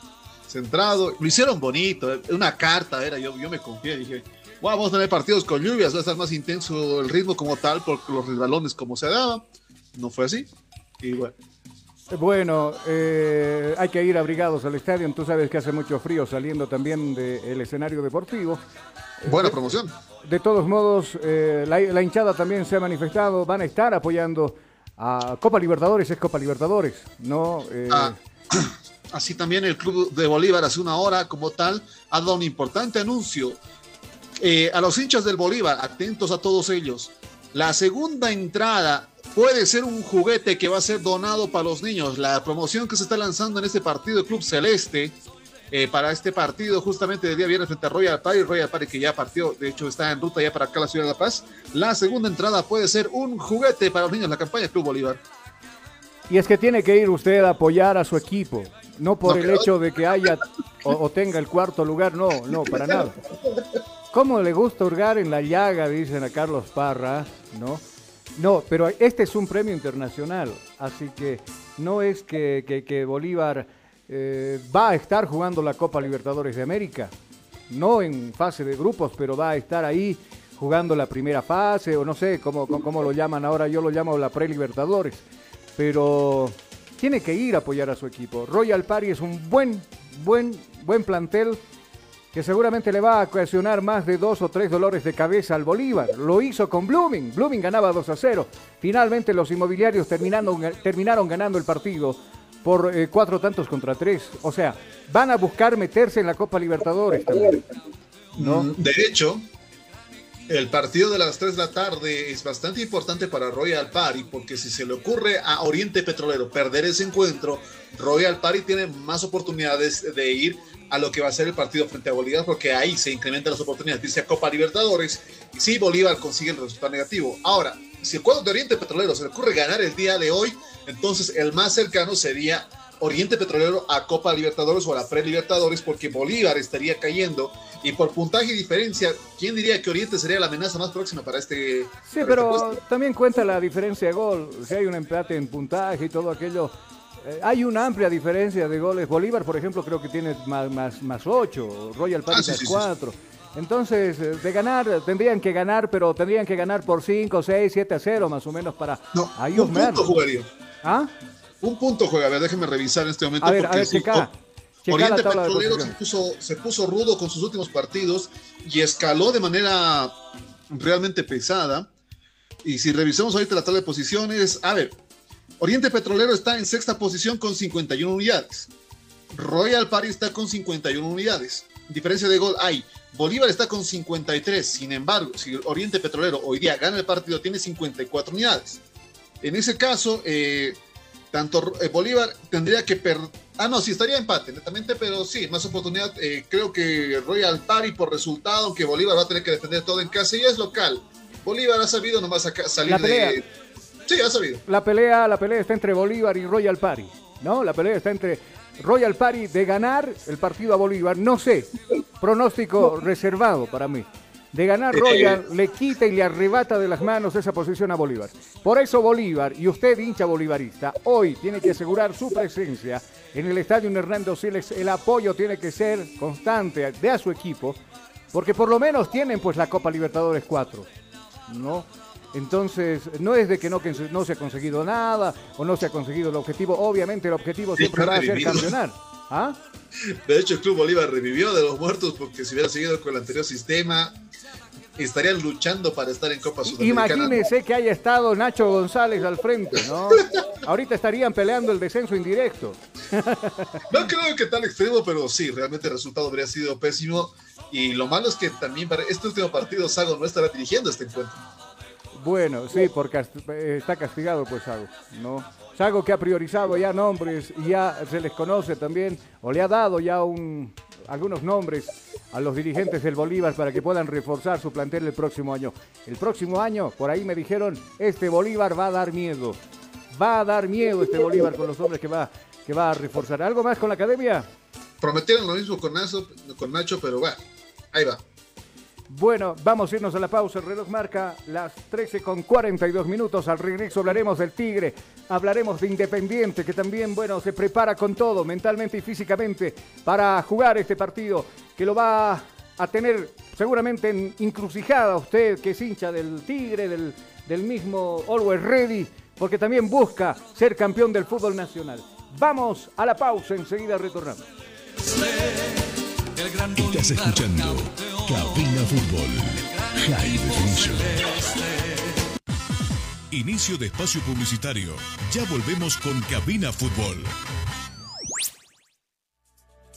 [0.47, 1.13] centrado.
[1.19, 4.23] Lo hicieron bonito, una carta era, yo, yo me confié, dije,
[4.71, 7.81] vamos a tener partidos con lluvias, va a estar más intenso el ritmo como tal,
[7.85, 9.43] porque los resbalones como se daba.
[9.97, 10.45] No fue así.
[11.01, 11.33] Y bueno.
[12.19, 15.11] Bueno, eh, hay que ir abrigados al estadio.
[15.13, 18.59] Tú sabes que hace mucho frío saliendo también del escenario deportivo.
[19.31, 19.89] Buena promoción.
[20.29, 23.45] De todos modos, eh, la, la, hinchada también se ha manifestado.
[23.45, 24.55] Van a estar apoyando
[24.97, 26.09] a Copa Libertadores.
[26.09, 27.63] Es Copa Libertadores, ¿no?
[27.71, 28.13] Eh, ah,
[29.11, 32.99] así también el Club de Bolívar hace una hora, como tal, ha dado un importante
[32.99, 33.53] anuncio.
[34.45, 37.11] Eh, a los hinchas del Bolívar, atentos a todos ellos.
[37.53, 42.17] La segunda entrada puede ser un juguete que va a ser donado para los niños.
[42.17, 45.13] La promoción que se está lanzando en este partido de Club Celeste,
[45.71, 48.99] eh, para este partido justamente de día viernes frente a Royal Party, Royal Party que
[48.99, 51.45] ya partió, de hecho está en ruta ya para acá la ciudad de La Paz.
[51.73, 55.17] La segunda entrada puede ser un juguete para los niños, la campaña Club Bolívar.
[56.29, 58.61] Y es que tiene que ir usted a apoyar a su equipo,
[58.99, 60.37] no por no, el hecho de que haya
[60.83, 63.13] o, o tenga el cuarto lugar, no, no, para nada.
[64.13, 65.89] ¿Cómo le gusta hurgar en la llaga?
[65.89, 67.25] Dicen a Carlos Parra,
[67.59, 67.79] ¿no?
[68.37, 71.39] No, pero este es un premio internacional, así que
[71.79, 73.65] no es que, que, Bolívar
[74.07, 77.09] eh, va a estar jugando la Copa Libertadores de América,
[77.71, 80.15] no en fase de grupos, pero va a estar ahí
[80.57, 83.89] jugando la primera fase, o no sé cómo, cómo, cómo lo llaman ahora, yo lo
[83.89, 85.15] llamo la pre-Libertadores,
[85.75, 86.51] pero
[86.99, 88.45] tiene que ir a apoyar a su equipo.
[88.45, 89.81] Royal Party es un buen,
[90.23, 90.55] buen,
[90.85, 91.57] buen plantel
[92.33, 95.63] que seguramente le va a ocasionar más de dos o tres dolores de cabeza al
[95.63, 96.09] Bolívar.
[96.17, 97.31] Lo hizo con Blooming.
[97.35, 98.47] Blooming ganaba 2 a 0.
[98.79, 102.15] Finalmente los inmobiliarios terminaron, terminaron ganando el partido
[102.63, 104.23] por eh, cuatro tantos contra tres.
[104.41, 104.73] O sea,
[105.11, 107.63] van a buscar meterse en la Copa Libertadores también.
[108.39, 108.63] ¿no?
[108.77, 109.39] De hecho,
[110.49, 114.57] el partido de las 3 de la tarde es bastante importante para Royal Party porque
[114.57, 117.59] si se le ocurre a Oriente Petrolero perder ese encuentro,
[117.99, 120.57] Royal Party tiene más oportunidades de ir
[120.89, 123.51] a lo que va a ser el partido frente a Bolívar, porque ahí se incrementan
[123.51, 125.21] las oportunidades de irse a Copa Libertadores
[125.53, 127.37] y si Bolívar consigue el resultado negativo.
[127.43, 130.53] Ahora, si el cuadro de Oriente Petrolero se le ocurre ganar el día de hoy,
[130.87, 132.67] entonces el más cercano sería
[132.99, 137.51] Oriente Petrolero a Copa Libertadores o a la Pre-Libertadores, porque Bolívar estaría cayendo
[137.83, 141.39] y por puntaje y diferencia, ¿quién diría que Oriente sería la amenaza más próxima para
[141.39, 141.85] este?
[142.09, 144.49] Sí, para pero este también cuenta la diferencia de gol.
[144.65, 146.71] Si hay un empate en puntaje y todo aquello,
[147.25, 149.07] eh, hay una amplia diferencia de goles.
[149.07, 152.65] Bolívar, por ejemplo, creo que tiene más, más, más 8, Royal Party ah, sí, sí,
[152.65, 153.11] 4.
[153.11, 153.17] Sí,
[153.55, 157.95] Entonces, eh, de ganar, tendrían que ganar, pero tendrían que ganar por 5, 6, 7
[157.95, 160.41] a 0 más o menos para no, ahí un punto jugaría.
[160.83, 161.07] ¿Ah?
[161.61, 163.47] Un punto juega, a ver, déjeme revisar en este momento.
[163.47, 164.31] A ver, porque a ver, checa,
[164.83, 168.29] checa Oriente Petrolero se puso, se puso rudo con sus últimos partidos
[168.69, 170.11] y escaló de manera
[170.69, 171.89] realmente pesada.
[172.65, 174.89] Y si revisamos ahorita la tabla de posiciones, a ver,
[175.63, 178.67] Oriente Petrolero está en sexta posición con 51 unidades.
[179.37, 181.63] Royal Party está con 51 unidades.
[181.87, 182.83] Diferencia de gol hay.
[183.13, 184.67] Bolívar está con 53.
[184.67, 188.81] Sin embargo, si Oriente Petrolero hoy día gana el partido, tiene 54 unidades.
[189.41, 190.73] En ese caso, eh,
[191.31, 193.29] tanto eh, Bolívar tendría que perder.
[193.55, 196.13] Ah, no, sí estaría empate, netamente, pero sí, más oportunidad.
[196.21, 200.01] Eh, creo que Royal Party por resultado, aunque Bolívar va a tener que defender todo
[200.01, 201.01] en casa y es local.
[201.45, 203.62] Bolívar ha sabido nomás salir de.
[204.05, 204.59] Sí, ha sabido.
[204.67, 207.05] La pelea, la pelea está entre Bolívar y Royal Party,
[207.41, 207.63] ¿no?
[207.63, 208.39] La pelea está entre
[208.81, 211.17] Royal Party de ganar el partido a Bolívar.
[211.17, 211.65] No sé,
[212.19, 214.03] pronóstico reservado para mí.
[214.53, 218.29] de ganar Royal le quita y le arrebata de las manos esa posición a Bolívar.
[218.61, 223.01] Por eso Bolívar, y usted hincha bolivarista, hoy tiene que asegurar su presencia
[223.33, 224.71] en el estadio Hernando Siles.
[224.71, 227.75] El apoyo tiene que ser constante de a su equipo,
[228.31, 230.85] porque por lo menos tienen pues la Copa Libertadores 4,
[231.55, 231.83] ¿no?
[232.33, 235.85] Entonces, no es de que no, que no se ha conseguido nada o no se
[235.85, 236.77] ha conseguido el objetivo.
[236.77, 238.91] Obviamente el objetivo siempre va a ser campeonar.
[239.29, 239.55] ¿Ah?
[240.27, 243.21] De hecho, el Club Bolívar revivió de los muertos porque si hubiera seguido con el
[243.21, 244.11] anterior sistema,
[244.97, 247.15] estarían luchando para estar en Copa Sudamericana.
[247.15, 250.09] Imagínense que haya estado Nacho González al frente, ¿no?
[250.65, 252.73] Ahorita estarían peleando el descenso indirecto.
[253.91, 257.31] No creo que tan extremo, pero sí, realmente el resultado habría sido pésimo.
[257.71, 261.03] Y lo malo es que también para este último partido Sago no estará dirigiendo este
[261.03, 261.31] encuentro.
[262.23, 264.87] Bueno, sí, porque eh, está castigado pues Sago,
[265.21, 265.43] ¿no?
[265.77, 269.67] Sago que ha priorizado ya nombres y ya se les conoce también, o le ha
[269.67, 270.73] dado ya un,
[271.07, 271.87] algunos nombres
[272.31, 275.73] a los dirigentes del Bolívar para que puedan reforzar su plantel el próximo año.
[276.05, 279.55] El próximo año, por ahí me dijeron, este Bolívar va a dar miedo.
[280.21, 282.29] Va a dar miedo este Bolívar con los hombres que va,
[282.65, 283.41] que va a reforzar.
[283.41, 284.43] ¿Algo más con la academia?
[285.01, 285.93] Prometieron lo mismo con,
[286.55, 287.35] con Nacho, pero va,
[287.91, 288.17] ahí va.
[289.23, 290.59] Bueno, vamos a irnos a la pausa.
[290.59, 293.47] El reloj marca las 13 con 42 minutos.
[293.47, 294.93] Al regreso hablaremos del Tigre,
[295.29, 300.77] hablaremos de Independiente, que también, bueno, se prepara con todo, mentalmente y físicamente, para jugar
[300.77, 301.45] este partido,
[301.77, 302.33] que lo va
[302.77, 307.13] a tener seguramente en encrucijada usted, que es hincha del Tigre, del,
[307.47, 309.07] del mismo Always Ready,
[309.39, 312.03] porque también busca ser campeón del fútbol nacional.
[312.37, 314.43] Vamos a la pausa, enseguida retornamos.
[316.43, 317.75] Estás escuchando
[318.27, 319.29] Cabina Fútbol
[319.95, 320.95] High Definition.
[323.31, 324.93] Inicio de espacio publicitario.
[325.31, 327.23] Ya volvemos con Cabina Fútbol.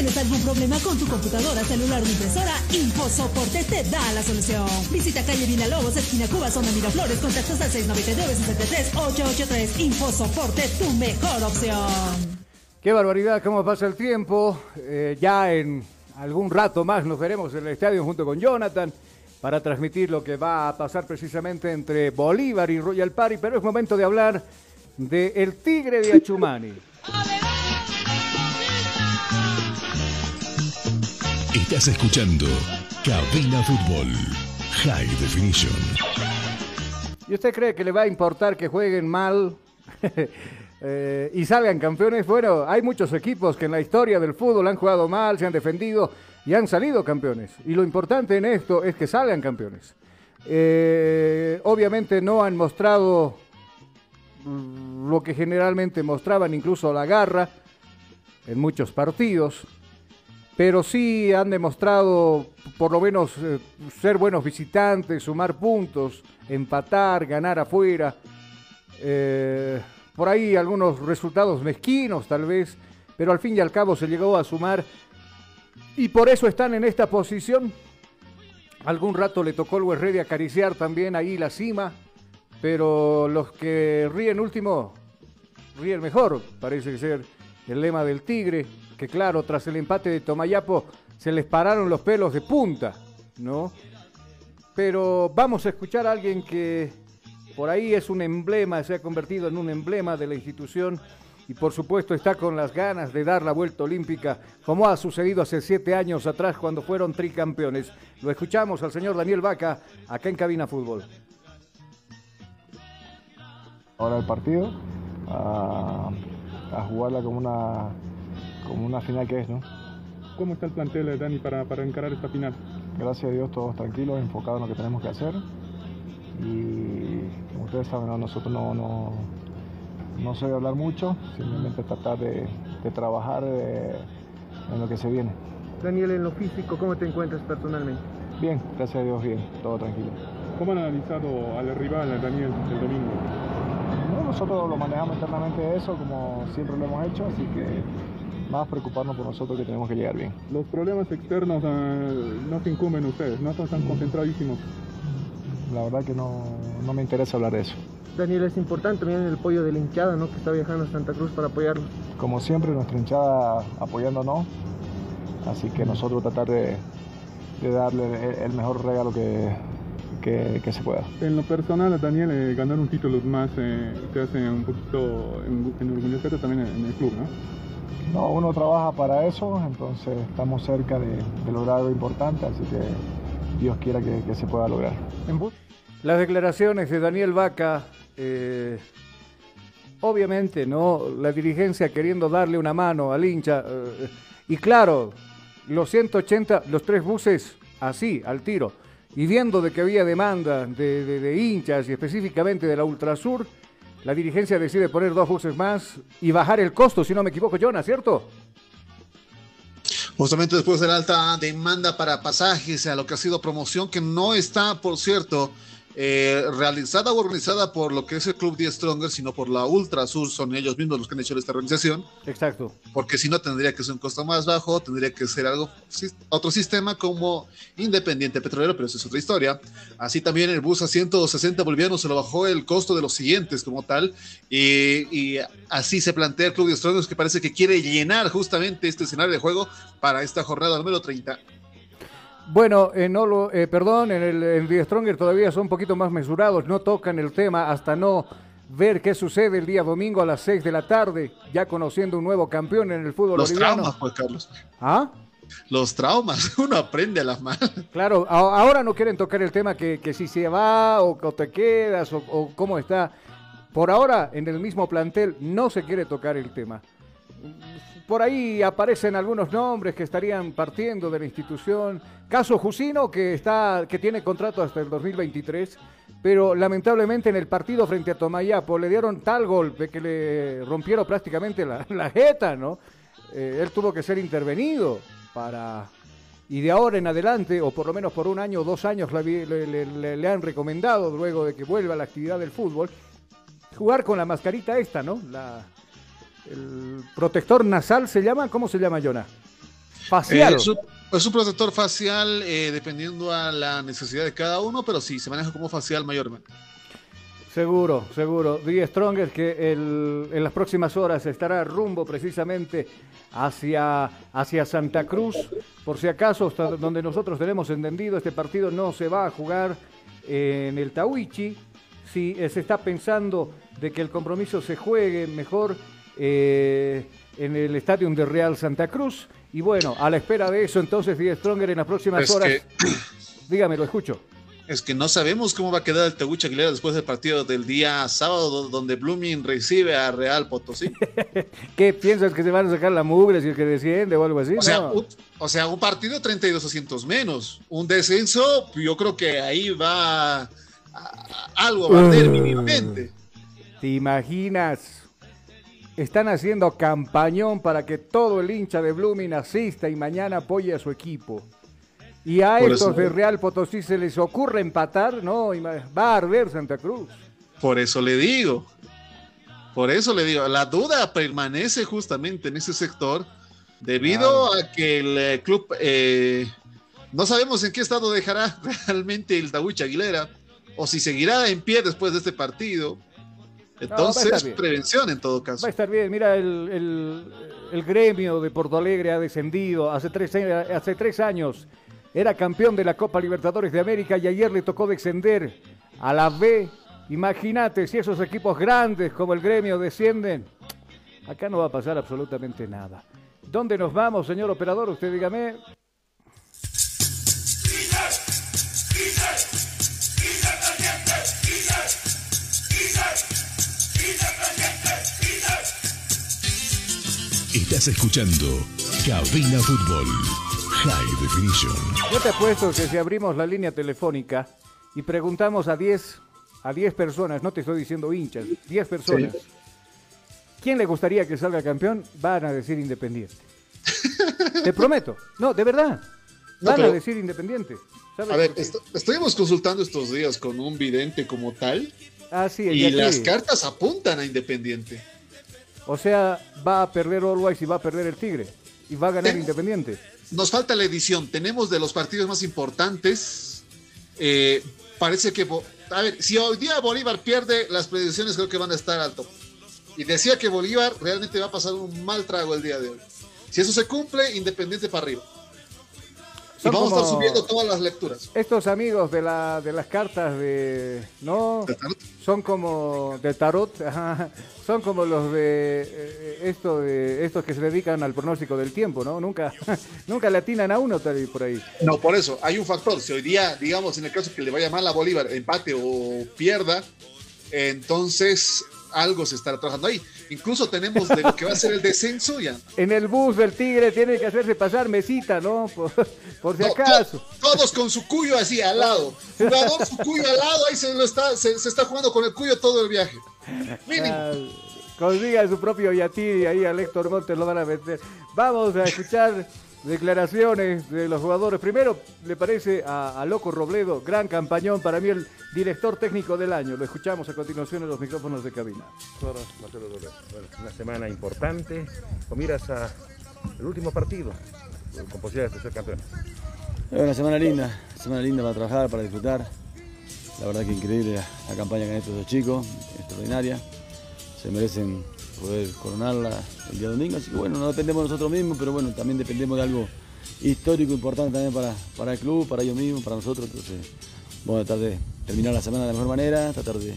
[0.00, 2.54] ¿Tienes algún problema con tu computadora, celular o impresora?
[2.72, 4.66] InfoSoporte te da la solución.
[4.90, 9.78] Visita calle Villalobos, esquina Cuba, zona Miraflores, contactos al 699-63-883.
[9.78, 12.38] InfoSoporte, tu mejor opción.
[12.82, 14.58] Qué barbaridad, cómo pasa el tiempo.
[14.78, 15.84] Eh, ya en
[16.16, 18.90] algún rato más nos veremos en el estadio junto con Jonathan
[19.42, 23.62] para transmitir lo que va a pasar precisamente entre Bolívar y Royal Party, pero es
[23.62, 24.42] momento de hablar
[24.96, 26.72] de El Tigre de Achumani.
[31.54, 32.46] Estás escuchando
[33.04, 34.06] Cabina Fútbol
[34.84, 35.72] High Definition.
[37.26, 39.56] ¿Y usted cree que le va a importar que jueguen mal
[40.80, 42.24] eh, y salgan campeones?
[42.24, 45.52] Bueno, hay muchos equipos que en la historia del fútbol han jugado mal, se han
[45.52, 46.12] defendido
[46.46, 47.50] y han salido campeones.
[47.66, 49.96] Y lo importante en esto es que salgan campeones.
[50.46, 53.38] Eh, obviamente no han mostrado
[54.46, 57.48] lo que generalmente mostraban, incluso la garra,
[58.46, 59.66] en muchos partidos
[60.56, 62.46] pero sí han demostrado
[62.76, 63.58] por lo menos eh,
[64.00, 68.14] ser buenos visitantes, sumar puntos, empatar, ganar afuera.
[68.98, 69.80] Eh,
[70.14, 72.76] por ahí algunos resultados mezquinos tal vez,
[73.16, 74.84] pero al fin y al cabo se llegó a sumar
[75.96, 77.72] y por eso están en esta posición.
[78.84, 81.92] Algún rato le tocó el de acariciar también ahí la cima,
[82.60, 84.94] pero los que ríen último,
[85.78, 87.24] ríen mejor, parece ser
[87.68, 88.66] el lema del Tigre
[89.00, 90.84] que claro, tras el empate de Tomayapo
[91.16, 92.92] se les pararon los pelos de punta,
[93.38, 93.72] ¿no?
[94.74, 96.92] Pero vamos a escuchar a alguien que
[97.56, 101.00] por ahí es un emblema, se ha convertido en un emblema de la institución
[101.48, 105.40] y por supuesto está con las ganas de dar la vuelta olímpica, como ha sucedido
[105.40, 107.90] hace siete años atrás cuando fueron tricampeones.
[108.20, 111.04] Lo escuchamos al señor Daniel Vaca acá en Cabina Fútbol.
[113.96, 114.70] Ahora el partido,
[115.26, 116.10] a,
[116.70, 118.09] a jugarla como una
[118.70, 119.60] como una final que es, ¿no?
[120.38, 122.54] ¿Cómo está el plantel, Dani, para, para encarar esta final?
[122.98, 125.34] Gracias a Dios, todos tranquilos, enfocados en lo que tenemos que hacer.
[126.42, 129.12] Y como ustedes saben, nosotros no, no,
[130.18, 132.48] no soy hablar mucho, simplemente tratar de,
[132.82, 133.98] de trabajar eh,
[134.72, 135.32] en lo que se viene.
[135.82, 138.00] Daniel, en lo físico, ¿cómo te encuentras personalmente?
[138.40, 140.10] Bien, gracias a Dios, bien, todo tranquilo.
[140.58, 143.10] ¿Cómo han analizado al rival, Daniel, el domingo?
[144.30, 147.82] nosotros lo manejamos internamente eso, como siempre lo hemos hecho, así que
[148.50, 150.32] más preocuparnos por nosotros que tenemos que llegar bien.
[150.52, 154.58] Los problemas externos eh, no se incumben ustedes, no están concentradísimos.
[155.72, 156.42] La verdad que no,
[156.84, 157.74] no, me interesa hablar de eso.
[158.16, 160.28] Daniel, es importante también el apoyo de la hinchada, ¿no?
[160.28, 161.84] Que está viajando a Santa Cruz para apoyarlo.
[162.18, 164.46] Como siempre, nuestra hinchada apoyándonos,
[165.46, 166.76] así que nosotros tratar de,
[167.62, 169.54] de darle el mejor regalo que,
[170.20, 171.04] que, que, se pueda.
[171.20, 175.42] En lo personal, Daniel, eh, ganar un título más eh, te hace un poquito
[175.80, 177.59] enorgullecerte también en el club, ¿no?
[178.12, 181.18] No, uno trabaja para eso, entonces estamos cerca de,
[181.50, 182.80] lograr algo importante, así que
[183.60, 184.92] Dios quiera que, se pueda lograr.
[186.02, 187.84] Las declaraciones de Daniel Vaca,
[188.16, 188.78] eh,
[190.00, 191.02] obviamente, ¿no?
[191.18, 193.62] La dirigencia queriendo darle una mano al hincha.
[193.66, 194.08] Eh,
[194.48, 195.12] y claro,
[195.68, 198.72] los 180, los tres buses así, al tiro.
[199.14, 203.46] Y viendo de que había demanda de, de hinchas y específicamente de la Ultrasur,
[204.04, 207.58] la dirigencia decide poner dos buses más y bajar el costo, si no me equivoco,
[207.60, 208.28] Jonah, ¿cierto?
[210.16, 214.00] Justamente después de la alta demanda para pasajes a lo que ha sido promoción, que
[214.00, 215.50] no está, por cierto,
[215.96, 219.64] eh, realizada o organizada por lo que es el Club 10 Stronger, sino por la
[219.66, 222.04] Ultra Sur, son ellos mismos los que han hecho esta organización.
[222.26, 222.72] Exacto.
[222.92, 225.68] Porque si no, tendría que ser un costo más bajo, tendría que ser algo,
[226.28, 229.60] otro sistema como Independiente Petrolero, pero eso es otra historia.
[229.98, 233.64] Así también el bus a 160 bolivianos se lo bajó el costo de los siguientes
[233.64, 234.14] como tal,
[234.48, 238.86] y, y así se plantea el Club 10 Stronger, que parece que quiere llenar justamente
[238.86, 239.68] este escenario de juego
[239.98, 241.38] para esta jornada número 30.
[242.52, 246.10] Bueno, en Olo, eh, perdón, en el en The Stronger todavía son un poquito más
[246.10, 248.26] mesurados, no tocan el tema hasta no
[248.70, 252.24] ver qué sucede el día domingo a las 6 de la tarde, ya conociendo un
[252.24, 253.74] nuevo campeón en el fútbol Los boliviano.
[253.82, 254.50] traumas, pues, Carlos.
[254.80, 255.10] ¿Ah?
[255.68, 257.70] Los traumas, uno aprende a las malas.
[257.92, 261.32] Claro, a- ahora no quieren tocar el tema que, que si se va o, o
[261.32, 263.12] te quedas o, o cómo está.
[263.72, 266.80] Por ahora, en el mismo plantel no se quiere tocar el tema.
[268.10, 272.02] Por ahí aparecen algunos nombres que estarían partiendo de la institución.
[272.28, 275.78] Caso Jusino, que, está, que tiene contrato hasta el 2023,
[276.20, 281.06] pero lamentablemente en el partido frente a Tomayapo le dieron tal golpe que le rompieron
[281.06, 282.80] prácticamente la, la jeta, ¿no?
[283.32, 284.98] Eh, él tuvo que ser intervenido
[285.32, 285.86] para...
[286.48, 289.12] Y de ahora en adelante, o por lo menos por un año o dos años,
[289.12, 292.90] le, le- han recomendado, luego de que vuelva a la actividad del fútbol,
[293.76, 295.20] jugar con la mascarita esta, ¿no?
[295.30, 295.64] La,
[296.50, 299.26] el protector nasal se llama, ¿cómo se llama, Jonah?
[300.08, 300.54] Facial.
[300.54, 300.76] Eh, es, un,
[301.12, 305.30] es un protector facial eh, dependiendo a la necesidad de cada uno, pero sí, se
[305.30, 306.50] maneja como facial mayormente.
[307.54, 308.60] Seguro, seguro.
[308.64, 312.86] The Stronger que el- en las próximas horas estará rumbo precisamente
[313.32, 315.36] hacia, hacia Santa Cruz.
[315.84, 319.76] Por si acaso, hasta donde nosotros tenemos entendido, este partido no se va a jugar
[320.28, 321.56] en el Tawichi.
[322.12, 325.76] Si eh, se está pensando de que el compromiso se juegue mejor
[326.16, 327.06] eh,
[327.38, 329.28] en el estadio de Real Santa Cruz.
[329.52, 332.48] Y bueno, a la espera de eso, entonces The Stronger en las próximas Es horas.
[332.48, 332.62] que-
[333.48, 334.20] Dígame, lo escucho.
[334.68, 337.66] Es que no sabemos cómo va a quedar el Tegucha Aguilera después del partido del
[337.66, 340.92] día sábado, do- donde Blooming recibe a Real Potosí.
[341.76, 344.38] ¿Qué piensas que se van a sacar la mugre si el que desciende o algo
[344.38, 344.54] así?
[344.56, 344.92] O sea, No.
[344.92, 345.06] un,
[345.40, 347.60] o sea, un partido 32 asientos menos.
[347.68, 350.50] Un descenso, yo creo que ahí va a-
[350.92, 352.30] a- algo a perder Uh.
[352.30, 353.10] mínimamente.
[353.80, 354.99] ¿Te imaginas?
[356.00, 360.78] Están haciendo campañón para que todo el hincha de Blooming asista y mañana apoye a
[360.78, 361.46] su equipo.
[362.24, 366.16] Y a Por estos eso- de Real Potosí se les ocurre empatar, no, va a
[366.16, 367.06] arder Santa Cruz.
[367.60, 368.64] Por eso le digo.
[369.74, 373.26] Por eso le digo, la duda permanece justamente en ese sector
[373.80, 376.46] debido a que el eh, club eh,
[377.12, 380.30] no sabemos en qué estado dejará realmente el Tahuicha Aguilera
[380.78, 382.96] o si seguirá en pie después de este partido.
[383.80, 385.62] Entonces, prevención en todo caso.
[385.62, 387.34] Va a estar bien, mira, el, el-
[387.72, 391.68] el gremio de Porto Alegre ha descendido hace tres, hace tres años.
[392.12, 395.60] Era campeón de la Copa Libertadores de América y ayer le tocó descender
[396.00, 396.68] a la B.
[397.10, 400.44] Imagínate si esos equipos grandes como el gremio descienden.
[401.28, 403.04] Acá no va a pasar absolutamente nada.
[403.42, 404.88] ¿Dónde nos vamos, señor operador?
[404.90, 405.54] Usted dígame.
[417.70, 418.66] Estás escuchando
[419.06, 421.76] Cabina Fútbol High Definition.
[422.12, 424.48] Yo te apuesto que si abrimos la línea telefónica
[424.96, 426.16] y preguntamos a 10
[426.64, 429.34] a 10 personas, no te estoy diciendo hinchas, 10 personas,
[430.60, 432.02] ¿quién le gustaría que salga campeón?
[432.20, 433.34] Van a decir Independiente.
[434.64, 435.16] te prometo.
[435.38, 436.00] No, de verdad.
[436.60, 437.76] No, Van pero- a decir Independiente.
[438.16, 441.92] ¿Sabes A ver, esto- estuvimos consultando estos días con un vidente como tal
[442.32, 445.00] Ah, sí, y las cartas apuntan a Independiente.
[445.92, 448.46] O sea, va a perder Always y va a perder el Tigre.
[448.90, 449.98] Y va a ganar Independiente.
[450.30, 451.26] Nos falta la edición.
[451.26, 453.64] Tenemos de los partidos más importantes.
[454.16, 454.62] eh,
[455.00, 455.48] parece que.
[455.90, 459.26] A ver, si hoy día Bolívar pierde, las predicciones creo que van a estar alto.
[459.96, 462.98] Y decía que Bolívar realmente va a pasar un mal trago el día de hoy.
[463.50, 465.24] Si eso se cumple, Independiente para arriba.
[466.62, 468.30] Y vamos a estar subiendo todas las lecturas.
[468.34, 471.02] Estos amigos de, la, de las cartas de.
[471.22, 471.64] ¿No?
[472.22, 473.18] Son como.
[473.22, 473.80] De tarot.
[473.80, 474.30] ajá,
[474.66, 475.82] son como los de.
[475.90, 479.20] eh, esto de estos que se dedican al pronóstico del tiempo, ¿no?
[479.20, 479.52] Nunca,
[480.06, 481.62] nunca le atinan a uno tal y por ahí.
[481.80, 483.00] No, por eso, hay un factor.
[483.00, 486.26] Si hoy día, digamos, en el caso que le vaya mal a Bolívar, empate o
[486.36, 486.84] pierda,
[487.52, 490.00] entonces algo se estará trabajando ahí.
[490.30, 492.56] Incluso tenemos de lo que va a ser el descenso ya.
[492.76, 495.70] En el bus del Tigre tiene que hacerse pasar mesita, ¿no?
[495.74, 495.92] Por,
[496.42, 497.24] por si acaso.
[497.40, 499.14] Todos con su cuyo así al lado.
[499.38, 502.32] Jugador, su cuyo al lado, ahí se, lo está, se, se está jugando con el
[502.34, 503.16] cuyo todo el viaje.
[503.86, 504.14] Mínimo.
[504.14, 504.32] Ah,
[504.98, 508.00] consiga su propio Yatiri ahí al Héctor Montes lo van a meter.
[508.34, 509.48] Vamos a escuchar
[509.84, 511.60] declaraciones de los jugadores.
[511.60, 516.52] Primero, le parece a, a Loco Robledo, gran campañón, para mí el director técnico del
[516.52, 516.76] año.
[516.76, 518.84] Lo escuchamos a continuación en los micrófonos de cabina.
[519.20, 519.38] Bueno,
[520.60, 521.86] una semana importante.
[522.28, 522.90] O miras a
[523.58, 524.32] el último partido
[525.10, 525.98] con posibilidades de ser campeón.
[526.90, 529.48] Es una semana linda, semana linda para trabajar, para disfrutar.
[530.40, 532.66] La verdad que increíble la, la campaña que han hecho estos chicos,
[532.98, 533.60] extraordinaria.
[534.42, 535.04] Se merecen
[535.40, 536.38] poder coronarla
[536.72, 539.56] el día domingo, así que bueno, no dependemos de nosotros mismos, pero bueno, también dependemos
[539.56, 539.88] de algo
[540.42, 543.46] histórico, importante también para, para el club, para ellos mismos, para nosotros.
[543.46, 543.86] Entonces,
[544.44, 546.94] vamos a tratar de terminar la semana de la mejor manera, tratar de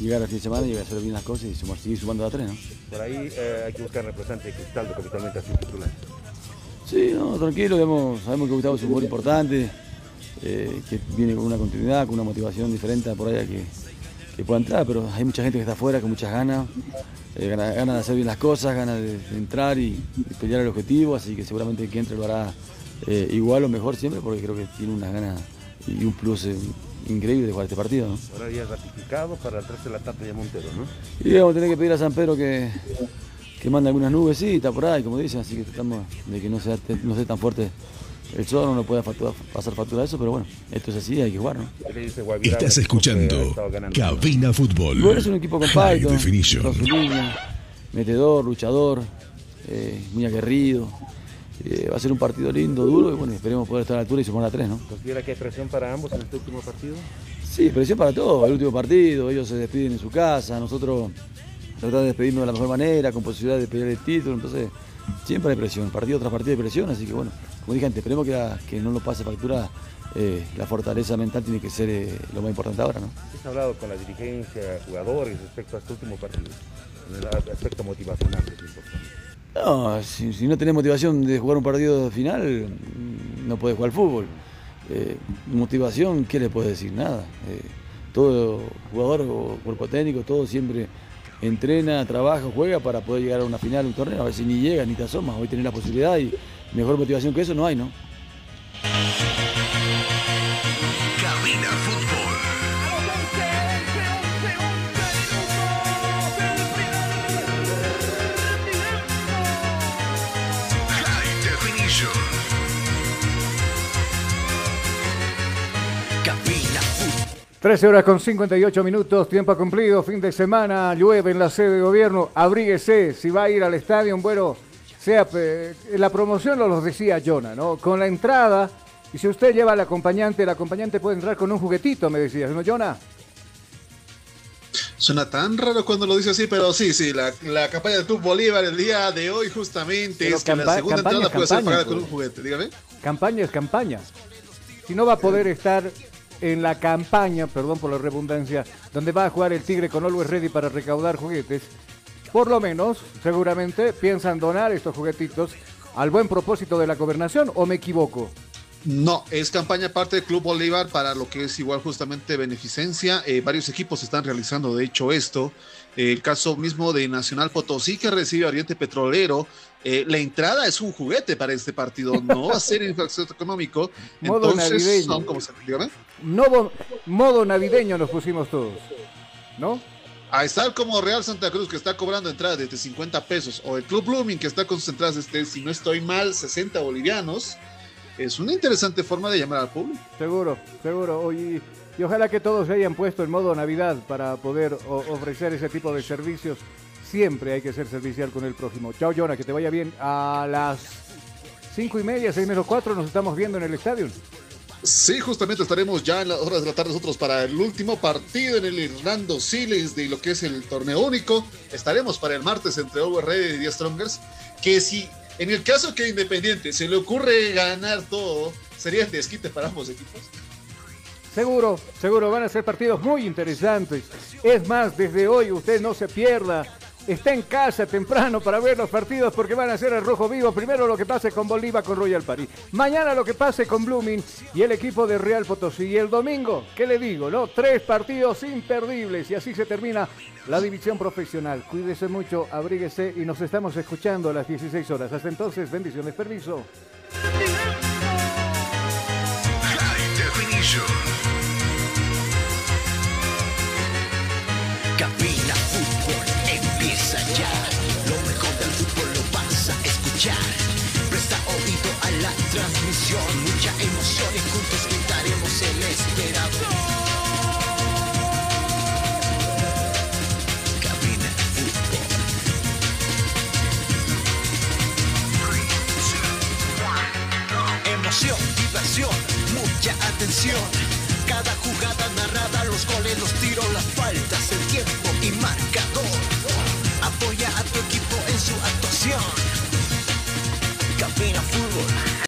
[0.00, 2.30] llegar al fin de semana y hacer bien las cosas y sumar, seguir sumando a
[2.30, 2.56] tres, ¿no?
[2.90, 5.90] Por ahí eh, hay que buscar representante de Cristaldo, que habitualmente ha sido titular.
[6.88, 9.70] Sí, no, tranquilo, hemos- sabemos que Gustavo es un jugador importante,
[10.42, 13.62] eh, que viene con una continuidad, con una motivación diferente por allá que,
[14.40, 16.66] que pueda entrar, pero hay mucha gente que está afuera con muchas ganas,
[17.36, 20.62] eh, ganas, ganas de hacer bien las cosas, ganas de, de entrar y, y pelear
[20.62, 22.50] el objetivo, así que seguramente el que entre lo hará
[23.06, 25.38] eh, igual o mejor siempre, porque creo que tiene unas ganas
[25.86, 26.56] y un plus eh,
[27.08, 28.08] increíble de jugar este partido.
[28.08, 28.18] ¿no?
[28.34, 31.28] Ahora ya ratificado para el 3 de la tarde de Montero, ¿no?
[31.28, 32.70] Y vamos a tener que pedir a San Pedro que,
[33.60, 36.78] que mande algunas nubecitas por ahí, como dicen, así que tratamos de que no sea,
[37.02, 37.70] no sea tan fuerte
[38.36, 41.38] el sol, no factura- pasar factura de eso, pero bueno, esto es así, hay que
[41.38, 41.68] jugar, ¿no?
[41.86, 42.52] ¿Qué le dice Guavirá?
[42.58, 43.54] Estás escuchando
[43.94, 45.00] Cabina Fútbol.
[45.00, 47.56] Bueno, es un equipo High compacto, línea,
[47.92, 49.02] metedor, luchador,
[49.68, 50.88] eh, muy aguerrido.
[51.62, 54.02] Eh, va a ser un partido lindo, duro y bueno, esperemos poder estar a la
[54.02, 54.78] altura y sumar a tres, ¿no?
[54.88, 56.94] ¿Considera que hay presión para ambos en este último partido?
[57.44, 61.10] Sí, presión para todos, el último partido, ellos se despiden en su casa, nosotros
[61.80, 64.68] tratamos de despedirnos de la mejor manera, con posibilidad de pelear el título, entonces
[65.24, 67.30] siempre hay presión, partido tras partido hay presión, así que bueno,
[67.62, 69.68] como dije antes, esperemos que, la- que no nos pase factura,
[70.14, 73.08] eh, la fortaleza mental tiene que ser eh, lo más importante ahora, ¿no?
[73.32, 76.50] ¿Qué se ha hablado con la dirigencia, jugadores respecto a este último partido?
[77.10, 79.06] En el aspecto motivacional que es importante.
[79.54, 82.68] No, si, si no tenés motivación de jugar un partido final,
[83.46, 84.26] no podés jugar al fútbol.
[84.88, 85.16] Eh,
[85.52, 86.92] motivación, ¿qué le puedes decir?
[86.92, 87.24] Nada.
[88.12, 88.60] Todo
[88.92, 90.86] jugador o cuerpo técnico, todo siempre
[91.42, 94.26] entrena, trabaja, juega para poder llegar a una final, un torneo.
[94.26, 95.36] A si ni llegas ni te asomas.
[95.38, 96.32] Hoy tenés la posibilidad y
[96.72, 97.90] mejor motivación que eso no hay, ¿no?
[117.60, 121.82] 13 horas con 58 minutos, tiempo cumplido, fin de semana, llueve en la sede de
[121.82, 124.56] gobierno, abríguese, si va a ir al estadio, bueno,
[124.98, 127.76] sea eh, la promoción lo los decía Jonah, ¿no?
[127.76, 128.70] Con la entrada,
[129.12, 132.50] y si usted lleva al acompañante, el acompañante puede entrar con un juguetito, me decías,
[132.50, 132.96] ¿no, Jonah?
[134.96, 138.22] Suena tan raro cuando lo dice así, pero sí, sí, la, la campaña del Club
[138.22, 141.84] Bolívar el día de hoy justamente Pero es que la segunda entrada puede ser pagada
[141.84, 142.04] con pues.
[142.04, 142.70] un juguete, dígame.
[143.02, 144.00] Campaña es campaña.
[144.86, 145.90] Si no va a poder estar
[146.40, 150.30] en la campaña, perdón por la redundancia, donde va a jugar el Tigre con Always
[150.30, 151.62] Ready para recaudar juguetes,
[152.32, 155.52] por lo menos, seguramente, piensan donar estos juguetitos
[155.96, 158.30] al buen propósito de la gobernación, ¿o me equivoco?
[158.84, 163.22] No, es campaña parte del Club Bolívar para lo que es igual justamente beneficencia.
[163.26, 165.52] Eh, varios equipos están realizando de hecho esto.
[165.96, 169.46] Eh, el caso mismo de Nacional Potosí que recibe a Oriente Petrolero.
[169.84, 173.90] Eh, la entrada es un juguete para este partido, no va a ser infracción económico.
[174.22, 175.04] Modo Entonces, navideño.
[175.04, 175.90] son como se dígame.
[176.22, 176.72] Modo,
[177.06, 178.74] modo navideño nos pusimos todos,
[179.58, 179.80] ¿no?
[180.30, 183.84] A estar como Real Santa Cruz que está cobrando entradas desde 50 pesos o el
[183.84, 187.56] Club Blooming que está con sus entradas desde, si no estoy mal, 60 bolivianos.
[188.16, 189.98] Es una interesante forma de llamar al público.
[190.18, 191.20] Seguro, seguro.
[191.20, 191.60] Oye,
[191.98, 195.92] y ojalá que todos se hayan puesto en modo Navidad para poder ofrecer ese tipo
[195.92, 196.58] de servicios.
[197.04, 198.92] Siempre hay que ser servicial con el prójimo.
[198.92, 199.92] Chao, Jonah, que te vaya bien.
[199.98, 200.78] A las
[201.74, 204.08] cinco y media, seis menos cuatro, nos estamos viendo en el estadio.
[204.82, 208.56] Sí, justamente estaremos ya en las horas de la tarde nosotros para el último partido
[208.56, 211.46] en el Hernando Siles de lo que es el torneo único.
[211.70, 214.20] Estaremos para el martes entre Over Ready y 10 Strongers.
[214.62, 215.08] Que si
[215.38, 219.90] en el caso que Independiente se le ocurre ganar todo, sería el desquite para ambos
[219.90, 220.22] equipos.
[221.34, 224.04] Seguro, seguro, van a ser partidos muy interesantes.
[224.42, 226.66] Es más, desde hoy usted no se pierda.
[227.10, 230.52] Está en casa temprano para ver los partidos porque van a ser el rojo vivo.
[230.52, 232.48] Primero lo que pase con Bolívar con Royal Party.
[232.70, 234.22] Mañana lo que pase con Blooming
[234.54, 235.86] y el equipo de Real Potosí.
[235.86, 237.28] Y el domingo, ¿qué le digo?
[237.28, 237.48] no?
[237.48, 240.08] Tres partidos imperdibles y así se termina
[240.46, 241.64] la división profesional.
[241.68, 245.12] Cuídese mucho, abríguese y nos estamos escuchando a las 16 horas.
[245.12, 246.64] Hasta entonces, bendiciones, permiso.
[257.30, 260.34] Lo mejor del fútbol lo vas a escuchar.
[261.08, 266.58] Presta oído a la transmisión, mucha emoción y juntos gritaremos el esperado.
[270.82, 272.08] Cabina Fútbol.
[277.94, 279.14] Emoción, diversión,
[279.54, 280.60] mucha atención.
[281.28, 286.39] Cada jugada narrada, los goles, los tiros, las faltas, el tiempo y marcador.
[287.10, 289.20] Apoya a tu equipo en su actuación.
[290.98, 292.09] Cabina Fútbol.